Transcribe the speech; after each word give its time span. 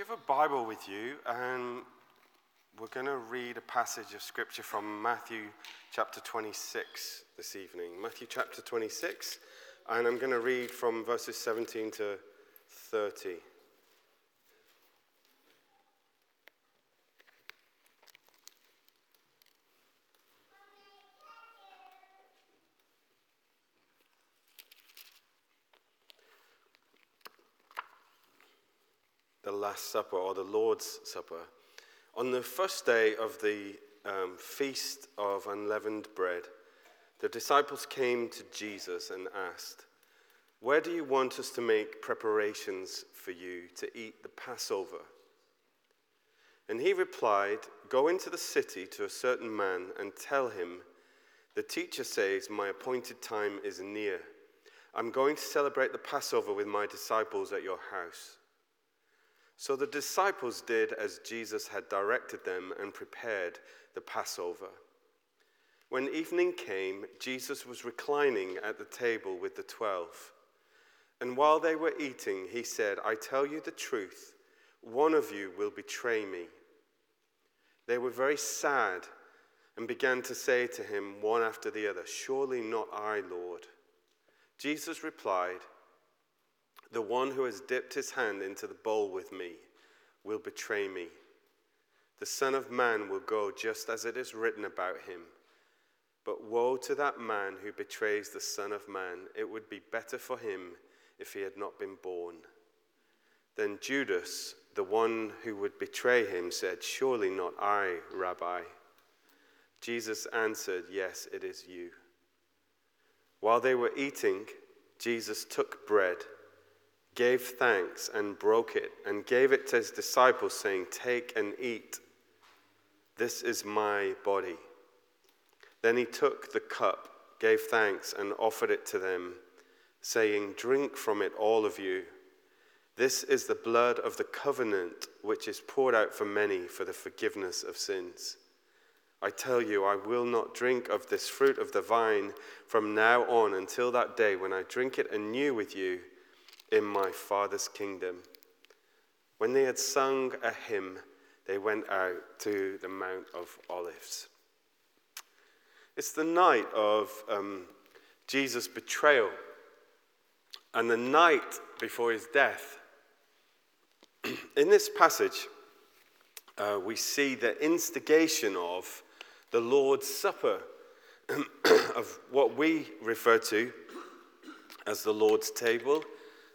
you 0.00 0.06
have 0.08 0.18
a 0.18 0.26
Bible 0.26 0.64
with 0.64 0.88
you, 0.88 1.16
and 1.26 1.82
we're 2.80 2.86
going 2.86 3.04
to 3.04 3.18
read 3.18 3.58
a 3.58 3.60
passage 3.60 4.14
of 4.14 4.22
scripture 4.22 4.62
from 4.62 5.02
Matthew 5.02 5.48
chapter 5.92 6.20
26 6.20 7.24
this 7.36 7.54
evening. 7.54 8.00
Matthew 8.00 8.26
chapter 8.30 8.62
26, 8.62 9.40
and 9.90 10.06
I'm 10.06 10.16
going 10.16 10.30
to 10.30 10.40
read 10.40 10.70
from 10.70 11.04
verses 11.04 11.36
17 11.36 11.90
to 11.90 12.16
30. 12.90 13.34
The 29.50 29.56
Last 29.56 29.90
Supper 29.90 30.16
or 30.16 30.32
the 30.32 30.44
Lord's 30.44 31.00
Supper. 31.02 31.40
On 32.14 32.30
the 32.30 32.40
first 32.42 32.86
day 32.86 33.16
of 33.16 33.36
the 33.42 33.74
um, 34.04 34.36
Feast 34.38 35.08
of 35.18 35.48
Unleavened 35.48 36.06
Bread, 36.14 36.42
the 37.18 37.28
disciples 37.28 37.84
came 37.84 38.28
to 38.28 38.44
Jesus 38.54 39.10
and 39.10 39.26
asked, 39.52 39.86
Where 40.60 40.80
do 40.80 40.92
you 40.92 41.02
want 41.02 41.40
us 41.40 41.50
to 41.50 41.60
make 41.60 42.00
preparations 42.00 43.04
for 43.12 43.32
you 43.32 43.62
to 43.76 43.88
eat 43.98 44.22
the 44.22 44.28
Passover? 44.28 45.02
And 46.68 46.80
he 46.80 46.92
replied, 46.92 47.58
Go 47.88 48.06
into 48.06 48.30
the 48.30 48.38
city 48.38 48.86
to 48.92 49.04
a 49.04 49.10
certain 49.10 49.54
man 49.54 49.86
and 49.98 50.12
tell 50.14 50.48
him, 50.48 50.82
The 51.56 51.64
teacher 51.64 52.04
says, 52.04 52.48
My 52.48 52.68
appointed 52.68 53.20
time 53.20 53.58
is 53.64 53.80
near. 53.80 54.20
I'm 54.94 55.10
going 55.10 55.34
to 55.34 55.42
celebrate 55.42 55.90
the 55.90 55.98
Passover 55.98 56.54
with 56.54 56.68
my 56.68 56.86
disciples 56.86 57.52
at 57.52 57.64
your 57.64 57.78
house. 57.90 58.36
So 59.60 59.76
the 59.76 59.86
disciples 59.86 60.62
did 60.62 60.94
as 60.94 61.20
Jesus 61.22 61.68
had 61.68 61.86
directed 61.90 62.46
them 62.46 62.72
and 62.80 62.94
prepared 62.94 63.58
the 63.94 64.00
Passover. 64.00 64.70
When 65.90 66.08
evening 66.14 66.54
came, 66.54 67.04
Jesus 67.20 67.66
was 67.66 67.84
reclining 67.84 68.56
at 68.64 68.78
the 68.78 68.86
table 68.86 69.38
with 69.38 69.56
the 69.56 69.62
twelve. 69.62 70.32
And 71.20 71.36
while 71.36 71.60
they 71.60 71.76
were 71.76 71.92
eating, 72.00 72.46
he 72.50 72.62
said, 72.62 72.96
I 73.04 73.14
tell 73.16 73.44
you 73.44 73.60
the 73.60 73.70
truth, 73.72 74.32
one 74.80 75.12
of 75.12 75.30
you 75.30 75.52
will 75.58 75.70
betray 75.70 76.24
me. 76.24 76.46
They 77.86 77.98
were 77.98 78.08
very 78.08 78.38
sad 78.38 79.02
and 79.76 79.86
began 79.86 80.22
to 80.22 80.34
say 80.34 80.68
to 80.68 80.82
him 80.82 81.20
one 81.20 81.42
after 81.42 81.70
the 81.70 81.86
other, 81.86 82.06
Surely 82.06 82.62
not 82.62 82.88
I, 82.94 83.20
Lord. 83.30 83.66
Jesus 84.56 85.04
replied, 85.04 85.60
the 86.92 87.02
one 87.02 87.30
who 87.30 87.44
has 87.44 87.60
dipped 87.60 87.94
his 87.94 88.10
hand 88.10 88.42
into 88.42 88.66
the 88.66 88.74
bowl 88.74 89.10
with 89.10 89.32
me 89.32 89.52
will 90.24 90.38
betray 90.38 90.88
me. 90.88 91.06
The 92.18 92.26
Son 92.26 92.54
of 92.54 92.70
Man 92.70 93.08
will 93.08 93.20
go 93.20 93.50
just 93.50 93.88
as 93.88 94.04
it 94.04 94.16
is 94.16 94.34
written 94.34 94.64
about 94.64 94.96
him. 95.06 95.22
But 96.24 96.44
woe 96.44 96.76
to 96.78 96.94
that 96.96 97.18
man 97.18 97.54
who 97.62 97.72
betrays 97.72 98.30
the 98.30 98.40
Son 98.40 98.72
of 98.72 98.86
Man. 98.88 99.26
It 99.34 99.48
would 99.48 99.70
be 99.70 99.80
better 99.90 100.18
for 100.18 100.36
him 100.36 100.72
if 101.18 101.32
he 101.32 101.40
had 101.40 101.56
not 101.56 101.78
been 101.78 101.96
born. 102.02 102.36
Then 103.56 103.78
Judas, 103.80 104.54
the 104.74 104.84
one 104.84 105.32
who 105.44 105.56
would 105.56 105.78
betray 105.78 106.26
him, 106.26 106.50
said, 106.50 106.82
Surely 106.82 107.30
not 107.30 107.54
I, 107.58 107.98
Rabbi. 108.12 108.62
Jesus 109.80 110.26
answered, 110.34 110.84
Yes, 110.90 111.26
it 111.32 111.42
is 111.42 111.64
you. 111.66 111.90
While 113.40 113.60
they 113.60 113.74
were 113.74 113.92
eating, 113.96 114.44
Jesus 114.98 115.46
took 115.46 115.86
bread 115.86 116.16
gave 117.14 117.42
thanks 117.42 118.10
and 118.14 118.38
broke 118.38 118.76
it 118.76 118.90
and 119.06 119.26
gave 119.26 119.52
it 119.52 119.66
to 119.68 119.76
his 119.76 119.90
disciples, 119.90 120.54
saying, 120.54 120.86
Take 120.90 121.32
and 121.36 121.54
eat. 121.60 121.98
This 123.16 123.42
is 123.42 123.64
my 123.64 124.14
body. 124.24 124.56
Then 125.82 125.96
he 125.96 126.04
took 126.04 126.52
the 126.52 126.60
cup, 126.60 127.08
gave 127.40 127.60
thanks, 127.62 128.14
and 128.18 128.32
offered 128.38 128.70
it 128.70 128.86
to 128.86 128.98
them, 128.98 129.34
saying, 130.00 130.54
Drink 130.56 130.96
from 130.96 131.22
it, 131.22 131.32
all 131.38 131.66
of 131.66 131.78
you. 131.78 132.02
This 132.96 133.22
is 133.24 133.46
the 133.46 133.54
blood 133.54 133.98
of 133.98 134.16
the 134.16 134.24
covenant, 134.24 135.06
which 135.22 135.48
is 135.48 135.62
poured 135.66 135.94
out 135.94 136.14
for 136.14 136.24
many 136.24 136.66
for 136.66 136.84
the 136.84 136.92
forgiveness 136.92 137.62
of 137.62 137.76
sins. 137.76 138.36
I 139.22 139.30
tell 139.30 139.60
you, 139.60 139.84
I 139.84 139.96
will 139.96 140.24
not 140.24 140.54
drink 140.54 140.88
of 140.88 141.06
this 141.08 141.28
fruit 141.28 141.58
of 141.58 141.72
the 141.72 141.82
vine 141.82 142.32
from 142.66 142.94
now 142.94 143.24
on 143.24 143.54
until 143.54 143.92
that 143.92 144.16
day 144.16 144.36
when 144.36 144.52
I 144.52 144.62
drink 144.68 144.98
it 144.98 145.12
anew 145.12 145.54
with 145.54 145.76
you 145.76 146.00
in 146.72 146.84
my 146.84 147.10
Father's 147.10 147.68
kingdom. 147.68 148.16
When 149.38 149.52
they 149.52 149.62
had 149.62 149.78
sung 149.78 150.32
a 150.42 150.52
hymn, 150.52 150.98
they 151.46 151.58
went 151.58 151.88
out 151.90 152.38
to 152.40 152.78
the 152.80 152.88
Mount 152.88 153.26
of 153.34 153.58
Olives. 153.68 154.28
It's 155.96 156.12
the 156.12 156.24
night 156.24 156.66
of 156.74 157.10
um, 157.28 157.62
Jesus' 158.26 158.68
betrayal 158.68 159.30
and 160.74 160.90
the 160.90 160.96
night 160.96 161.58
before 161.80 162.12
his 162.12 162.26
death. 162.32 162.78
In 164.56 164.68
this 164.68 164.88
passage, 164.96 165.48
uh, 166.58 166.78
we 166.84 166.94
see 166.94 167.34
the 167.34 167.62
instigation 167.64 168.54
of 168.56 169.02
the 169.50 169.60
Lord's 169.60 170.06
Supper, 170.06 170.60
of 171.96 172.18
what 172.30 172.56
we 172.56 172.86
refer 173.02 173.38
to 173.38 173.72
as 174.86 175.02
the 175.02 175.12
Lord's 175.12 175.50
table 175.50 176.02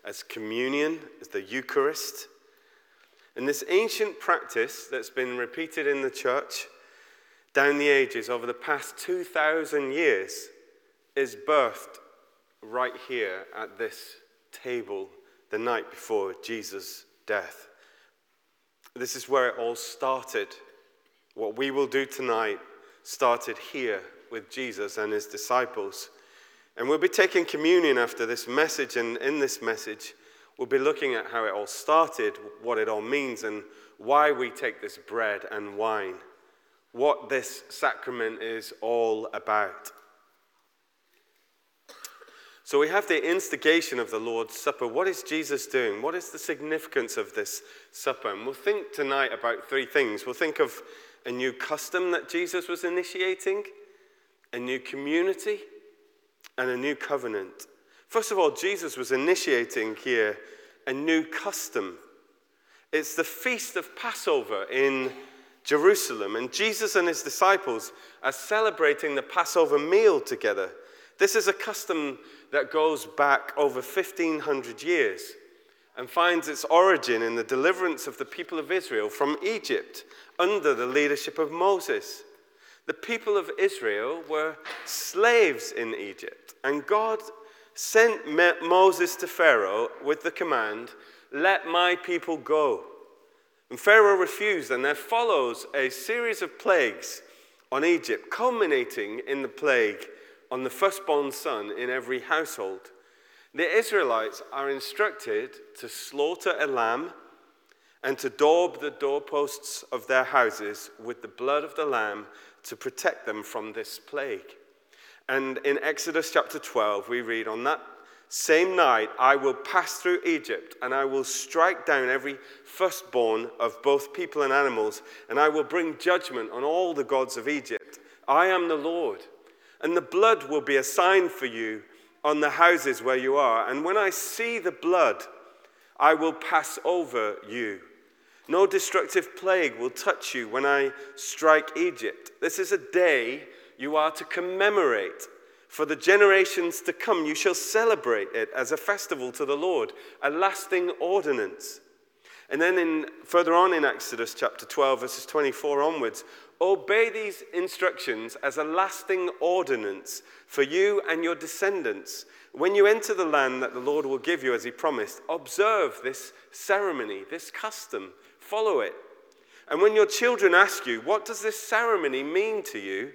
as 0.06 0.24
communion, 0.24 1.00
as 1.20 1.28
the 1.28 1.42
Eucharist. 1.42 2.28
And 3.36 3.48
this 3.48 3.64
ancient 3.68 4.20
practice 4.20 4.88
that's 4.90 5.10
been 5.10 5.38
repeated 5.38 5.88
in 5.88 6.02
the 6.02 6.12
church 6.12 6.68
down 7.54 7.78
the 7.78 7.88
ages 7.88 8.30
over 8.30 8.46
the 8.46 8.54
past 8.54 8.98
2,000 8.98 9.92
years 9.92 10.48
is 11.16 11.36
birthed 11.48 11.98
right 12.62 12.94
here 13.08 13.46
at 13.58 13.78
this 13.78 14.16
table 14.52 15.10
the 15.50 15.58
night 15.58 15.90
before 15.90 16.36
Jesus' 16.44 17.06
death. 17.26 17.68
This 18.94 19.16
is 19.16 19.28
where 19.28 19.50
it 19.50 19.56
all 19.58 19.76
started. 19.76 20.48
What 21.34 21.58
we 21.58 21.72
will 21.72 21.88
do 21.88 22.06
tonight 22.06 22.60
started 23.04 23.58
here 23.58 24.02
with 24.32 24.50
Jesus 24.50 24.98
and 24.98 25.12
his 25.12 25.28
disciples. 25.28 26.10
And 26.78 26.90
we'll 26.90 26.98
be 26.98 27.08
taking 27.08 27.46
communion 27.46 27.98
after 27.98 28.26
this 28.26 28.48
message, 28.48 28.98
and 28.98 29.18
in 29.18 29.40
this 29.40 29.62
message, 29.62 30.14
we'll 30.58 30.68
be 30.68 30.78
looking 30.78 31.16
at 31.16 31.28
how 31.28 31.46
it 31.46 31.54
all 31.54 31.68
started, 31.68 32.34
what 32.62 32.78
it 32.78 32.90
all 32.90 33.02
means, 33.02 33.44
and 33.44 33.64
why 33.98 34.32
we 34.32 34.50
take 34.50 34.82
this 34.82 34.98
bread 34.98 35.44
and 35.52 35.78
wine, 35.78 36.16
what 36.92 37.30
this 37.30 37.64
sacrament 37.70 38.42
is 38.42 38.74
all 38.82 39.30
about. 39.34 39.92
So 42.66 42.80
we 42.80 42.90
have 42.90 43.08
the 43.08 43.24
instigation 43.24 44.00
of 44.00 44.12
the 44.12 44.20
Lord's 44.20 44.56
Supper. 44.56 44.88
What 44.88 45.08
is 45.08 45.24
Jesus 45.24 45.68
doing? 45.68 46.02
What 46.02 46.16
is 46.16 46.32
the 46.32 46.40
significance 46.40 47.16
of 47.16 47.34
this 47.36 47.62
supper? 47.92 48.34
And 48.34 48.44
we'll 48.44 48.56
think 48.56 48.92
tonight 48.92 49.32
about 49.32 49.70
three 49.70 49.86
things. 49.86 50.26
We'll 50.26 50.34
think 50.34 50.60
of 50.60 50.82
a 51.26 51.32
new 51.32 51.54
custom 51.54 52.12
that 52.12 52.28
Jesus 52.28 52.68
was 52.68 52.84
initiating, 52.84 53.64
a 54.52 54.58
new 54.58 54.80
community 54.80 55.60
and 56.58 56.70
a 56.70 56.78
new 56.78 56.96
covenant. 56.96 57.68
First 58.08 58.32
of 58.32 58.40
all, 58.40 58.52
Jesus 58.52 58.98
was 58.98 59.12
initiating 59.12 59.96
here 59.98 60.38
a 60.88 60.94
new 60.94 61.24
custom. 61.24 61.98
It's 62.92 63.16
the 63.16 63.24
feast 63.24 63.76
of 63.76 63.96
Passover 63.96 64.66
in 64.72 65.12
Jerusalem, 65.64 66.36
and 66.36 66.54
Jesus 66.54 66.96
and 66.96 67.08
his 67.08 67.24
disciples 67.24 67.92
are 68.24 68.32
celebrating 68.32 69.16
the 69.16 69.24
Passover 69.24 69.80
meal 69.80 70.22
together. 70.22 70.70
This 71.18 71.36
is 71.36 71.48
a 71.48 71.54
custom 71.54 72.20
that 72.52 72.72
goes 72.72 73.06
back 73.06 73.52
over 73.58 73.82
1500 73.82 74.84
years 74.84 75.22
and 75.98 76.10
finds 76.10 76.48
its 76.48 76.66
origin 76.66 77.22
in 77.22 77.36
the 77.36 77.44
deliverance 77.44 78.06
of 78.06 78.18
the 78.18 78.26
people 78.26 78.60
of 78.60 78.72
Israel 78.72 79.10
from 79.10 79.38
Egypt 79.44 80.04
under 80.38 80.74
the 80.74 80.86
leadership 80.86 81.40
of 81.40 81.52
Moses. 81.52 82.24
The 82.88 82.94
people 82.94 83.36
of 83.38 83.50
Israel 83.58 84.24
were 84.30 84.58
slaves 84.86 85.72
in 85.72 85.96
Egypt, 85.96 86.54
and 86.64 86.86
God 86.86 87.20
sent 87.74 88.22
Moses 88.62 89.16
to 89.18 89.28
Pharaoh 89.28 89.90
with 90.04 90.22
the 90.22 90.32
command, 90.32 90.92
Let 91.32 91.68
my 91.68 91.96
people 91.96 92.38
go. 92.38 92.84
And 93.70 93.80
Pharaoh 93.80 94.16
refused, 94.16 94.70
and 94.70 94.86
there 94.86 94.96
follows 94.96 95.66
a 95.74 95.90
series 95.90 96.44
of 96.44 96.60
plagues 96.60 97.24
on 97.72 97.84
Egypt, 97.84 98.30
culminating 98.30 99.20
in 99.28 99.42
the 99.42 99.48
plague 99.48 100.06
on 100.52 100.64
the 100.64 100.70
firstborn 100.70 101.32
son 101.32 101.72
in 101.78 101.90
every 101.90 102.20
household. 102.20 102.92
The 103.56 103.70
Israelites 103.70 104.44
are 104.54 104.70
instructed 104.70 105.52
to 105.80 105.90
slaughter 105.90 106.54
a 106.60 106.68
lamb 106.68 107.12
and 108.04 108.18
to 108.20 108.30
daub 108.30 108.80
the 108.80 108.92
doorposts 108.92 109.84
of 109.92 110.06
their 110.06 110.24
houses 110.24 110.92
with 111.04 111.24
the 111.24 111.28
blood 111.28 111.64
of 111.64 111.76
the 111.76 111.86
lamb 111.86 112.28
to 112.66 112.76
protect 112.76 113.26
them 113.26 113.44
from 113.44 113.74
this 113.74 114.00
plague. 114.00 114.56
And 115.28 115.58
in 115.60 115.80
Exodus 115.82 116.32
chapter 116.32 116.60
12, 116.60 117.10
we 117.10 117.22
read, 117.22 117.48
On 117.48 117.64
that 117.64 117.82
same 118.30 118.76
night 118.76 119.10
I 119.20 119.36
will 119.36 119.54
pass 119.54 119.94
through 119.94 120.20
Egypt, 120.26 120.76
and 120.82 120.94
I 120.94 121.06
will 121.06 121.24
strike 121.24 121.86
down 121.86 122.10
every 122.10 122.38
firstborn 122.64 123.50
of 123.60 123.82
both 123.82 124.14
people 124.14 124.42
and 124.42 124.54
animals, 124.54 125.02
and 125.30 125.40
I 125.40 125.50
will 125.50 125.64
bring 125.64 125.98
judgment 125.98 126.52
on 126.52 126.64
all 126.64 126.94
the 126.94 127.04
gods 127.04 127.38
of 127.38 127.48
Egypt. 127.48 128.00
I 128.28 128.48
am 128.48 128.68
the 128.68 128.76
Lord. 128.76 129.22
And 129.82 129.96
the 129.96 130.02
blood 130.02 130.50
will 130.50 130.62
be 130.62 130.78
a 130.78 130.84
sign 130.84 131.30
for 131.30 131.46
you 131.46 131.84
on 132.24 132.40
the 132.40 132.50
houses 132.50 133.04
where 133.04 133.18
you 133.18 133.36
are. 133.36 133.70
And 133.70 133.84
when 133.84 133.98
I 133.98 134.10
see 134.10 134.58
the 134.58 134.72
blood, 134.72 135.24
I 136.00 136.14
will 136.14 136.34
pass 136.34 136.80
over 136.84 137.36
you. 137.48 137.82
No 138.48 138.68
destructive 138.68 139.36
plague 139.36 139.76
will 139.80 139.90
touch 139.90 140.36
you 140.36 140.48
when 140.48 140.66
I 140.66 140.92
strike 141.16 141.76
Egypt. 141.76 142.32
This 142.42 142.60
is 142.60 142.72
a 142.72 142.78
day 142.78 143.44
you 143.78 143.96
are 143.96 144.12
to 144.12 144.24
commemorate. 144.24 145.28
For 145.68 145.86
the 145.86 145.96
generations 145.96 146.82
to 146.82 146.94
come, 146.94 147.26
you 147.26 147.36
shall 147.36 147.56
celebrate 147.56 148.30
it 148.34 148.50
as 148.56 148.72
a 148.72 148.78
festival 148.78 149.32
to 149.34 149.46
the 149.46 149.58
Lord, 149.58 149.94
a 150.22 150.30
lasting 150.30 150.92
ordinance. 151.02 151.82
And 152.50 152.62
then 152.62 152.78
in, 152.78 153.08
further 153.24 153.54
on 153.54 153.74
in 153.74 153.84
Exodus 153.84 154.36
chapter 154.36 154.66
12, 154.66 155.02
verses 155.02 155.26
24 155.26 155.82
onwards, 155.82 156.24
obey 156.62 157.10
these 157.10 157.44
instructions 157.54 158.38
as 158.44 158.58
a 158.58 158.64
lasting 158.64 159.30
ordinance 159.42 160.22
for 160.48 160.62
you 160.62 161.02
and 161.10 161.24
your 161.24 161.36
descendants. 161.36 162.26
When 162.54 162.76
you 162.76 162.86
enter 162.86 163.14
the 163.14 163.26
land 163.26 163.62
that 163.64 163.74
the 163.74 163.80
Lord 163.80 164.06
will 164.06 164.20
give 164.20 164.44
you 164.44 164.54
as 164.54 164.64
he 164.64 164.72
promised, 164.72 165.22
observe 165.28 166.00
this 166.04 166.32
ceremony, 166.52 167.24
this 167.30 167.52
custom, 167.52 168.14
follow 168.46 168.80
it. 168.80 168.94
And 169.70 169.82
when 169.82 169.96
your 169.96 170.06
children 170.06 170.54
ask 170.54 170.86
you, 170.86 171.02
What 171.02 171.26
does 171.26 171.42
this 171.42 171.60
ceremony 171.60 172.24
mean 172.24 172.64
to 172.66 172.80
you? 172.80 173.12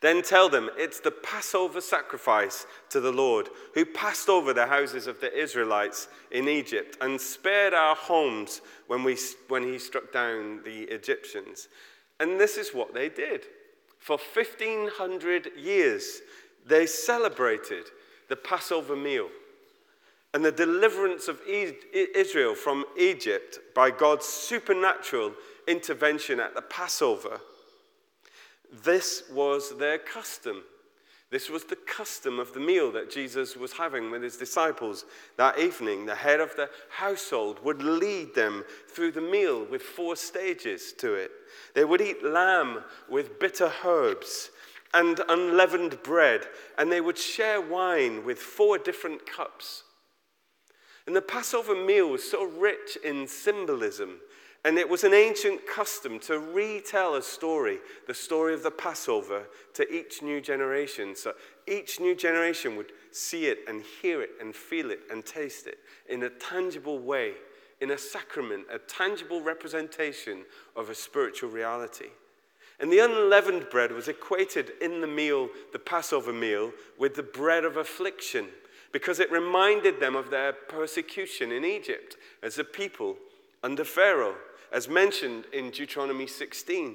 Then 0.00 0.22
tell 0.22 0.48
them 0.48 0.70
it's 0.76 1.00
the 1.00 1.10
Passover 1.10 1.80
sacrifice 1.80 2.66
to 2.90 3.00
the 3.00 3.12
Lord, 3.12 3.48
who 3.74 3.84
passed 3.84 4.28
over 4.28 4.52
the 4.52 4.66
houses 4.66 5.06
of 5.06 5.20
the 5.20 5.32
Israelites 5.36 6.08
in 6.30 6.48
Egypt 6.48 6.96
and 7.00 7.20
spared 7.20 7.74
our 7.74 7.94
homes 7.94 8.60
when, 8.86 9.02
we, 9.02 9.16
when 9.48 9.62
he 9.62 9.78
struck 9.78 10.12
down 10.12 10.62
the 10.64 10.82
Egyptians. 10.82 11.68
And 12.20 12.38
this 12.38 12.56
is 12.56 12.74
what 12.74 12.94
they 12.94 13.08
did. 13.08 13.44
For 13.98 14.18
1500 14.18 15.52
years, 15.56 16.20
they 16.66 16.86
celebrated 16.86 17.86
the 18.28 18.36
Passover 18.36 18.96
meal 18.96 19.28
and 20.34 20.44
the 20.44 20.52
deliverance 20.52 21.28
of 21.28 21.40
Israel 21.46 22.56
from 22.56 22.84
Egypt 22.98 23.60
by 23.72 23.90
God's 23.90 24.26
supernatural 24.26 25.32
intervention 25.68 26.40
at 26.40 26.56
the 26.56 26.62
Passover. 26.62 27.40
This 28.82 29.22
was 29.32 29.78
their 29.78 29.96
custom. 29.96 30.64
This 31.30 31.48
was 31.48 31.64
the 31.64 31.76
custom 31.76 32.40
of 32.40 32.52
the 32.52 32.60
meal 32.60 32.90
that 32.92 33.12
Jesus 33.12 33.56
was 33.56 33.72
having 33.72 34.10
with 34.10 34.22
his 34.22 34.36
disciples 34.36 35.04
that 35.36 35.58
evening. 35.58 36.04
The 36.04 36.16
head 36.16 36.40
of 36.40 36.54
the 36.56 36.68
household 36.90 37.64
would 37.64 37.82
lead 37.82 38.34
them 38.34 38.64
through 38.88 39.12
the 39.12 39.20
meal 39.20 39.64
with 39.64 39.82
four 39.82 40.16
stages 40.16 40.92
to 40.98 41.14
it. 41.14 41.30
They 41.74 41.84
would 41.84 42.00
eat 42.00 42.24
lamb 42.24 42.82
with 43.08 43.38
bitter 43.38 43.72
herbs 43.84 44.50
and 44.92 45.20
unleavened 45.28 46.02
bread, 46.02 46.46
and 46.76 46.90
they 46.90 47.00
would 47.00 47.18
share 47.18 47.60
wine 47.60 48.24
with 48.24 48.38
four 48.38 48.78
different 48.78 49.26
cups. 49.26 49.84
And 51.06 51.14
the 51.14 51.22
Passover 51.22 51.74
meal 51.74 52.08
was 52.08 52.28
so 52.28 52.44
rich 52.44 52.96
in 53.04 53.26
symbolism 53.26 54.20
and 54.64 54.78
it 54.78 54.88
was 54.88 55.04
an 55.04 55.12
ancient 55.12 55.66
custom 55.66 56.18
to 56.20 56.38
retell 56.38 57.16
a 57.16 57.22
story, 57.22 57.78
the 58.06 58.14
story 58.14 58.54
of 58.54 58.62
the 58.62 58.70
Passover, 58.70 59.42
to 59.74 59.90
each 59.92 60.22
new 60.22 60.40
generation. 60.40 61.14
So 61.14 61.34
each 61.66 62.00
new 62.00 62.14
generation 62.14 62.74
would 62.76 62.92
see 63.12 63.46
it 63.46 63.58
and 63.68 63.82
hear 64.00 64.22
it 64.22 64.30
and 64.40 64.56
feel 64.56 64.90
it 64.90 65.00
and 65.10 65.24
taste 65.24 65.66
it 65.66 65.80
in 66.08 66.22
a 66.22 66.30
tangible 66.30 66.98
way, 66.98 67.32
in 67.82 67.90
a 67.90 67.98
sacrament, 67.98 68.64
a 68.72 68.78
tangible 68.78 69.42
representation 69.42 70.46
of 70.74 70.88
a 70.88 70.94
spiritual 70.94 71.50
reality. 71.50 72.08
And 72.80 72.90
the 72.90 73.00
unleavened 73.00 73.68
bread 73.70 73.92
was 73.92 74.08
equated 74.08 74.72
in 74.80 75.02
the 75.02 75.06
meal, 75.06 75.50
the 75.74 75.78
Passover 75.78 76.32
meal, 76.32 76.72
with 76.98 77.14
the 77.16 77.22
bread 77.22 77.64
of 77.64 77.76
affliction 77.76 78.46
because 78.94 79.18
it 79.18 79.32
reminded 79.32 79.98
them 79.98 80.14
of 80.14 80.30
their 80.30 80.52
persecution 80.52 81.50
in 81.50 81.64
Egypt 81.64 82.16
as 82.44 82.58
a 82.58 82.64
people 82.64 83.16
under 83.64 83.82
Pharaoh 83.82 84.36
as 84.72 84.88
mentioned 84.88 85.46
in 85.52 85.70
Deuteronomy 85.70 86.28
16. 86.28 86.94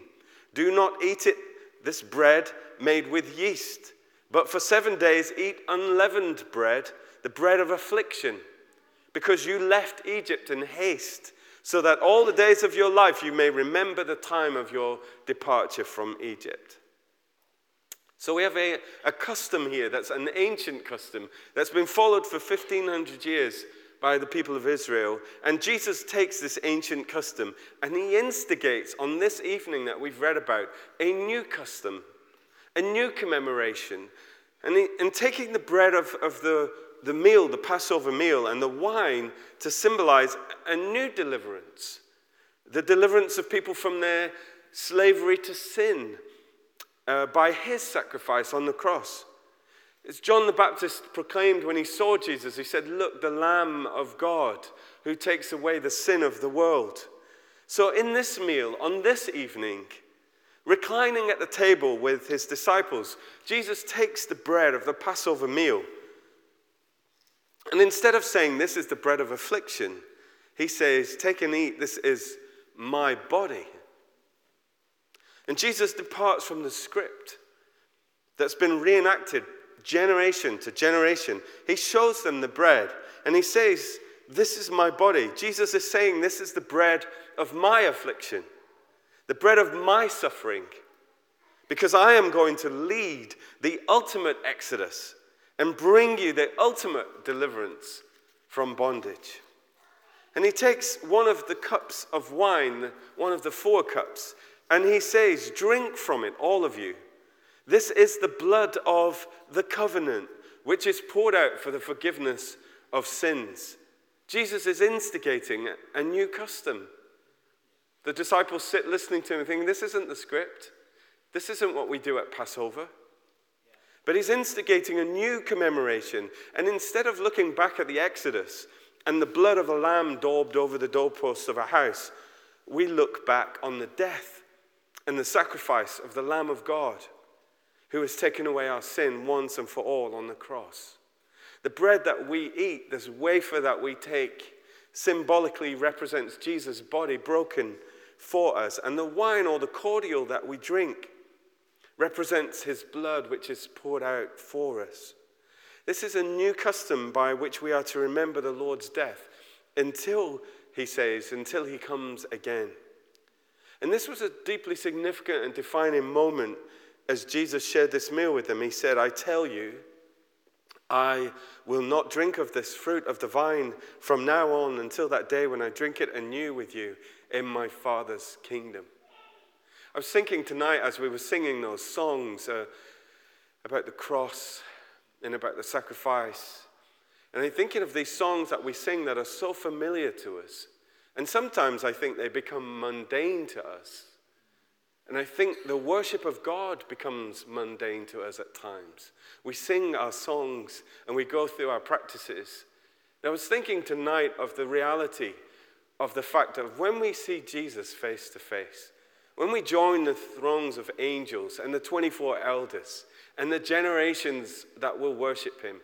Do 0.54 0.74
not 0.74 1.04
eat 1.04 1.28
it, 1.28 1.36
this 1.84 2.01
bread 2.01 2.50
made 2.80 3.12
with 3.12 3.38
yeast, 3.38 3.92
but 4.31 4.50
for 4.50 4.62
seven 4.62 4.98
days 4.98 5.34
eat 5.38 5.57
unleavened 5.68 6.46
bread, 6.54 6.90
the 7.22 7.30
bread 7.30 7.60
of 7.60 7.69
affliction, 7.69 8.38
because 9.12 9.46
you 9.46 9.60
left 9.60 10.07
Egypt 10.07 10.51
in 10.51 10.62
haste, 10.62 11.34
so 11.63 11.81
that 11.81 12.00
all 12.00 12.25
the 12.25 12.31
days 12.31 12.63
of 12.63 12.75
your 12.75 12.90
life 12.90 13.22
you 13.22 13.34
may 13.34 13.50
remember 13.50 14.06
the 14.06 14.16
time 14.16 14.56
of 14.56 14.72
your 14.72 15.00
departure 15.25 15.84
from 15.84 16.16
Egypt. 16.24 16.78
So 18.19 18.36
we 18.36 18.44
have 18.44 18.57
a, 18.57 18.77
a 19.06 19.13
custom 19.13 19.71
here 19.71 19.89
that's 19.89 20.10
an 20.10 20.27
ancient 20.36 20.83
custom 20.83 21.30
that's 21.56 21.69
been 21.69 21.86
followed 21.86 22.27
for 22.27 22.38
1500 22.38 23.24
years 23.24 23.63
by 24.01 24.18
the 24.18 24.25
people 24.25 24.57
of 24.57 24.68
Israel. 24.68 25.19
And 25.45 25.62
Jesus 25.62 26.04
takes 26.04 26.42
this 26.42 26.60
ancient 26.66 27.07
custom 27.07 27.56
and 27.81 27.95
he 27.95 28.19
instigates 28.19 28.94
on 29.00 29.19
this 29.19 29.39
evening 29.39 29.86
that 29.86 30.00
we've 30.00 30.19
read 30.19 30.36
about 30.36 30.68
a 31.00 31.13
new 31.13 31.45
custom, 31.45 32.04
a 32.75 32.81
new 32.81 33.10
commemoration. 33.10 34.10
And, 34.65 34.75
he, 34.75 34.88
and 35.00 35.13
taking 35.13 35.54
the 35.54 35.60
bread 35.60 35.94
of, 35.94 36.13
of 36.22 36.42
the, 36.42 36.74
the 37.06 37.13
meal, 37.13 37.48
the 37.48 37.57
Passover 37.57 38.12
meal, 38.12 38.48
and 38.48 38.62
the 38.62 38.68
wine 38.68 39.31
to 39.62 39.72
symbolize 39.72 40.36
a 40.68 40.75
new 40.75 41.10
deliverance 41.10 42.01
the 42.72 42.83
deliverance 42.83 43.39
of 43.39 43.50
people 43.50 43.74
from 43.74 44.00
their 44.00 44.31
slavery 44.74 45.38
to 45.38 45.56
sin 45.56 46.15
uh, 47.09 47.25
by 47.25 47.51
his 47.51 47.81
sacrifice 47.81 48.53
on 48.53 48.67
the 48.67 48.73
cross. 48.73 49.25
As 50.07 50.19
John 50.19 50.45
the 50.45 50.53
Baptist 50.53 51.11
proclaimed 51.11 51.63
when 51.63 51.75
he 51.75 51.83
saw 51.83 52.17
Jesus, 52.17 52.56
he 52.56 52.63
said, 52.63 52.88
Look, 52.88 53.19
the 53.19 53.31
Lamb 53.31 53.88
of 53.88 54.17
God 54.17 54.67
who 55.03 55.15
takes 55.15 55.51
away 55.51 55.79
the 55.79 55.89
sin 55.89 56.21
of 56.21 56.39
the 56.39 56.50
world. 56.50 57.00
So, 57.65 57.89
in 57.89 58.13
this 58.13 58.39
meal, 58.39 58.75
on 58.79 59.01
this 59.01 59.27
evening, 59.33 59.85
reclining 60.65 61.29
at 61.29 61.39
the 61.39 61.47
table 61.47 61.97
with 61.97 62.27
his 62.27 62.45
disciples, 62.45 63.17
Jesus 63.44 63.83
takes 63.83 64.25
the 64.25 64.35
bread 64.35 64.75
of 64.75 64.85
the 64.85 64.94
Passover 64.94 65.47
meal. 65.47 65.81
And 67.71 67.81
instead 67.81 68.13
of 68.13 68.23
saying, 68.23 68.57
This 68.57 68.77
is 68.77 68.88
the 68.88 68.95
bread 68.95 69.19
of 69.19 69.31
affliction, 69.31 69.97
he 70.55 70.67
says, 70.67 71.15
Take 71.15 71.41
and 71.41 71.55
eat, 71.55 71.79
this 71.79 71.97
is 71.97 72.38
my 72.77 73.15
body. 73.15 73.65
And 75.50 75.58
Jesus 75.58 75.94
departs 75.94 76.46
from 76.46 76.62
the 76.62 76.70
script 76.70 77.39
that's 78.38 78.53
been 78.53 78.79
reenacted 78.79 79.44
generation 79.84 80.60
to 80.60 80.72
generation. 80.72 81.41
He 81.65 81.75
shows 81.75 82.24
them 82.24 82.39
the 82.39 82.48
bread 82.48 82.91
and 83.25 83.36
he 83.36 83.41
says, 83.41 83.98
This 84.29 84.58
is 84.60 84.70
my 84.70 84.91
body. 84.91 85.32
Jesus 85.36 85.74
is 85.74 85.89
saying, 85.89 86.22
This 86.22 86.39
is 86.39 86.53
the 86.53 86.62
bread 86.62 87.06
of 87.36 87.56
my 87.56 87.82
affliction, 87.82 88.44
the 89.25 89.34
bread 89.34 89.58
of 89.58 89.74
my 89.74 90.08
suffering, 90.08 90.65
because 91.68 91.96
I 91.96 92.13
am 92.13 92.29
going 92.29 92.56
to 92.58 92.70
lead 92.70 93.34
the 93.62 93.79
ultimate 93.89 94.38
exodus 94.46 95.15
and 95.58 95.75
bring 95.75 96.20
you 96.20 96.32
the 96.32 96.51
ultimate 96.60 97.25
deliverance 97.25 98.03
from 98.48 98.75
bondage. 98.75 99.41
And 100.36 100.46
he 100.46 100.51
takes 100.51 100.98
one 101.03 101.27
of 101.27 101.48
the 101.48 101.56
cups 101.56 102.06
of 102.13 102.32
wine, 102.32 102.91
one 103.18 103.34
of 103.34 103.41
the 103.41 103.51
four 103.51 103.84
cups, 103.84 104.36
and 104.69 104.85
he 104.85 104.99
says, 104.99 105.51
Drink 105.55 105.97
from 105.97 106.23
it, 106.23 106.33
all 106.39 106.63
of 106.63 106.77
you. 106.77 106.95
This 107.65 107.91
is 107.91 108.17
the 108.17 108.33
blood 108.39 108.77
of 108.85 109.27
the 109.51 109.63
covenant, 109.63 110.27
which 110.63 110.88
is 110.88 111.01
poured 111.11 111.35
out 111.35 111.59
for 111.59 111.71
the 111.71 111.79
forgiveness 111.79 112.57
of 112.91 113.05
sins. 113.05 113.77
Jesus 114.27 114.65
is 114.65 114.81
instigating 114.81 115.67
a 115.95 116.03
new 116.03 116.27
custom. 116.27 116.88
The 118.05 118.13
disciples 118.13 118.63
sit 118.63 118.88
listening 118.88 119.23
to 119.23 119.39
him 119.39 119.45
thinking, 119.45 119.65
This 119.65 119.83
isn't 119.83 120.07
the 120.07 120.15
script. 120.15 120.71
This 121.33 121.49
isn't 121.49 121.75
what 121.75 121.89
we 121.89 121.99
do 121.99 122.17
at 122.17 122.31
Passover. 122.31 122.88
But 124.05 124.15
he's 124.15 124.29
instigating 124.29 124.99
a 124.99 125.05
new 125.05 125.41
commemoration. 125.41 126.29
And 126.55 126.67
instead 126.67 127.05
of 127.05 127.19
looking 127.19 127.53
back 127.53 127.79
at 127.79 127.88
the 127.88 127.99
Exodus 127.99 128.65
and 129.05 129.21
the 129.21 129.27
blood 129.27 129.57
of 129.57 129.69
a 129.69 129.77
lamb 129.77 130.19
daubed 130.19 130.55
over 130.55 130.77
the 130.77 130.88
doorposts 130.88 131.47
of 131.47 131.57
a 131.57 131.65
house, 131.65 132.11
we 132.67 132.88
look 132.88 133.25
back 133.25 133.57
on 133.61 133.77
the 133.77 133.88
death 133.88 134.41
and 135.10 135.18
the 135.18 135.25
sacrifice 135.25 136.00
of 136.06 136.13
the 136.13 136.22
Lamb 136.22 136.51
of 136.51 136.63
God 136.63 136.98
who 137.88 138.00
has 138.01 138.16
taken 138.16 138.46
away 138.46 138.68
our 138.68 138.84
sin 138.84 139.25
once 139.25 139.58
and 139.58 139.68
for 139.68 139.84
all 139.84 140.13
on 140.13 140.28
the 140.28 140.36
cross. 140.36 141.00
The 141.63 141.72
bread 141.72 142.06
that 142.06 142.30
we 142.30 142.51
eat, 142.56 142.92
this 142.92 143.10
wafer 143.10 143.60
that 143.60 143.82
we 143.82 143.96
take, 143.96 144.54
symbolically 144.94 145.74
represents 145.74 146.38
Jesus' 146.38 146.80
body 146.82 147.18
broken 147.18 147.74
for 148.20 148.56
us. 148.56 148.80
And 148.84 149.00
the 149.00 149.04
wine 149.04 149.48
or 149.48 149.58
the 149.58 149.66
cordial 149.66 150.28
that 150.28 150.48
we 150.48 150.58
drink 150.58 151.10
represents 151.98 152.62
his 152.62 152.84
blood, 152.84 153.32
which 153.32 153.50
is 153.50 153.68
poured 153.74 154.04
out 154.04 154.39
for 154.39 154.80
us. 154.80 155.16
This 155.88 156.04
is 156.04 156.13
a 156.13 156.22
new 156.22 156.54
custom 156.54 157.12
by 157.12 157.34
which 157.34 157.63
we 157.63 157.72
are 157.72 157.82
to 157.86 157.98
remember 157.98 158.42
the 158.42 158.51
Lord's 158.51 158.89
death 158.89 159.28
until, 159.75 160.42
he 160.75 160.86
says, 160.86 161.32
until 161.32 161.66
he 161.66 161.80
comes 161.80 162.28
again. 162.32 162.70
And 163.81 163.91
this 163.93 164.07
was 164.07 164.21
a 164.21 164.31
deeply 164.45 164.75
significant 164.75 165.45
and 165.45 165.53
defining 165.53 166.03
moment 166.03 166.57
as 167.07 167.25
Jesus 167.25 167.65
shared 167.65 167.91
this 167.91 168.12
meal 168.12 168.33
with 168.33 168.48
them. 168.48 168.62
He 168.62 168.69
said, 168.69 168.98
I 168.98 169.09
tell 169.09 169.48
you, 169.48 169.75
I 170.89 171.31
will 171.65 171.81
not 171.81 172.09
drink 172.09 172.38
of 172.38 172.51
this 172.51 172.75
fruit 172.75 173.05
of 173.07 173.19
the 173.19 173.27
vine 173.27 173.74
from 174.00 174.25
now 174.25 174.50
on 174.50 174.79
until 174.79 175.07
that 175.09 175.29
day 175.29 175.48
when 175.48 175.62
I 175.62 175.69
drink 175.69 176.01
it 176.01 176.15
anew 176.15 176.53
with 176.53 176.75
you 176.75 176.95
in 177.31 177.45
my 177.45 177.67
Father's 177.67 178.38
kingdom. 178.43 178.86
I 179.93 180.00
was 180.00 180.07
thinking 180.07 180.43
tonight 180.43 180.81
as 180.83 181.00
we 181.00 181.09
were 181.09 181.17
singing 181.17 181.62
those 181.62 181.83
songs 181.83 182.50
uh, 182.50 182.65
about 183.65 183.86
the 183.86 183.91
cross 183.91 184.62
and 185.24 185.36
about 185.36 185.57
the 185.57 185.63
sacrifice. 185.63 186.63
And 187.33 187.43
I'm 187.43 187.51
thinking 187.51 187.83
of 187.83 187.93
these 187.93 188.12
songs 188.12 188.50
that 188.50 188.63
we 188.63 188.74
sing 188.74 189.05
that 189.05 189.17
are 189.17 189.25
so 189.25 189.53
familiar 189.53 190.12
to 190.12 190.39
us. 190.39 190.67
And 191.16 191.28
sometimes 191.28 191.84
I 191.84 191.92
think 191.92 192.18
they 192.18 192.30
become 192.30 192.80
mundane 192.80 193.48
to 193.48 193.66
us. 193.66 194.06
And 195.08 195.18
I 195.18 195.25
think 195.25 195.58
the 195.66 195.75
worship 195.75 196.24
of 196.24 196.44
God 196.44 196.84
becomes 196.88 197.46
mundane 197.48 198.06
to 198.08 198.22
us 198.22 198.39
at 198.39 198.54
times. 198.54 199.12
We 199.44 199.56
sing 199.56 199.96
our 199.96 200.12
songs 200.12 200.84
and 201.08 201.16
we 201.16 201.25
go 201.25 201.48
through 201.48 201.70
our 201.70 201.80
practices. 201.80 202.66
And 203.24 203.30
I 203.30 203.32
was 203.32 203.46
thinking 203.46 203.82
tonight 203.82 204.34
of 204.39 204.56
the 204.56 204.68
reality 204.68 205.34
of 206.00 206.13
the 206.13 206.22
fact 206.22 206.58
of 206.58 206.80
when 206.80 207.00
we 207.00 207.12
see 207.12 207.42
Jesus 207.46 207.92
face 207.92 208.30
to 208.30 208.39
face, 208.39 208.92
when 209.36 209.51
we 209.51 209.62
join 209.62 210.04
the 210.04 210.13
throngs 210.13 210.78
of 210.78 210.92
angels 211.00 211.60
and 211.63 211.74
the 211.74 211.80
24 211.80 212.39
elders 212.39 213.06
and 213.38 213.51
the 213.51 213.60
generations 213.60 214.66
that 214.80 215.00
will 215.00 215.16
worship 215.16 215.62
him, 215.62 215.78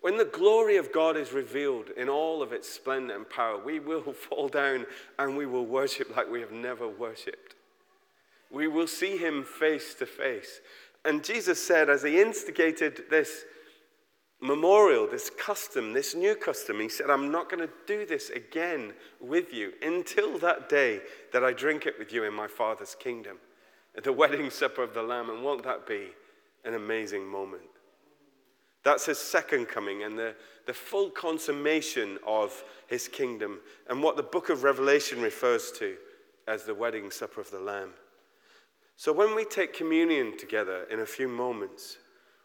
when 0.00 0.16
the 0.16 0.24
glory 0.24 0.76
of 0.76 0.92
God 0.92 1.16
is 1.16 1.32
revealed 1.32 1.90
in 1.96 2.08
all 2.08 2.42
of 2.42 2.52
its 2.52 2.68
splendor 2.68 3.16
and 3.16 3.28
power, 3.28 3.58
we 3.62 3.80
will 3.80 4.12
fall 4.12 4.48
down 4.48 4.86
and 5.18 5.36
we 5.36 5.46
will 5.46 5.66
worship 5.66 6.16
like 6.16 6.30
we 6.30 6.40
have 6.40 6.52
never 6.52 6.88
worshiped. 6.88 7.54
We 8.50 8.68
will 8.68 8.86
see 8.86 9.18
him 9.18 9.44
face 9.44 9.94
to 9.94 10.06
face. 10.06 10.60
And 11.04 11.24
Jesus 11.24 11.64
said, 11.64 11.90
as 11.90 12.02
he 12.02 12.20
instigated 12.20 13.04
this 13.10 13.44
memorial, 14.40 15.06
this 15.06 15.30
custom, 15.30 15.92
this 15.92 16.14
new 16.14 16.34
custom, 16.34 16.80
he 16.80 16.88
said, 16.88 17.10
I'm 17.10 17.30
not 17.30 17.50
going 17.50 17.66
to 17.66 17.72
do 17.86 18.06
this 18.06 18.30
again 18.30 18.94
with 19.20 19.52
you 19.52 19.72
until 19.82 20.38
that 20.38 20.68
day 20.68 21.00
that 21.32 21.44
I 21.44 21.52
drink 21.52 21.86
it 21.86 21.98
with 21.98 22.12
you 22.12 22.24
in 22.24 22.34
my 22.34 22.46
Father's 22.46 22.94
kingdom, 22.94 23.38
at 23.96 24.04
the 24.04 24.12
wedding 24.14 24.50
supper 24.50 24.82
of 24.82 24.94
the 24.94 25.02
Lamb. 25.02 25.28
And 25.28 25.42
won't 25.42 25.64
that 25.64 25.86
be 25.86 26.08
an 26.64 26.74
amazing 26.74 27.26
moment? 27.26 27.62
That's 28.88 29.04
his 29.04 29.18
second 29.18 29.66
coming 29.66 30.04
and 30.04 30.18
the, 30.18 30.34
the 30.64 30.72
full 30.72 31.10
consummation 31.10 32.16
of 32.26 32.64
his 32.86 33.06
kingdom, 33.06 33.60
and 33.90 34.02
what 34.02 34.16
the 34.16 34.22
book 34.22 34.48
of 34.48 34.62
Revelation 34.62 35.20
refers 35.20 35.70
to 35.72 35.96
as 36.46 36.64
the 36.64 36.74
wedding 36.74 37.10
supper 37.10 37.42
of 37.42 37.50
the 37.50 37.60
Lamb. 37.60 37.90
So 38.96 39.12
when 39.12 39.36
we 39.36 39.44
take 39.44 39.74
communion 39.74 40.38
together 40.38 40.86
in 40.90 41.00
a 41.00 41.06
few 41.06 41.28
moments, 41.28 41.98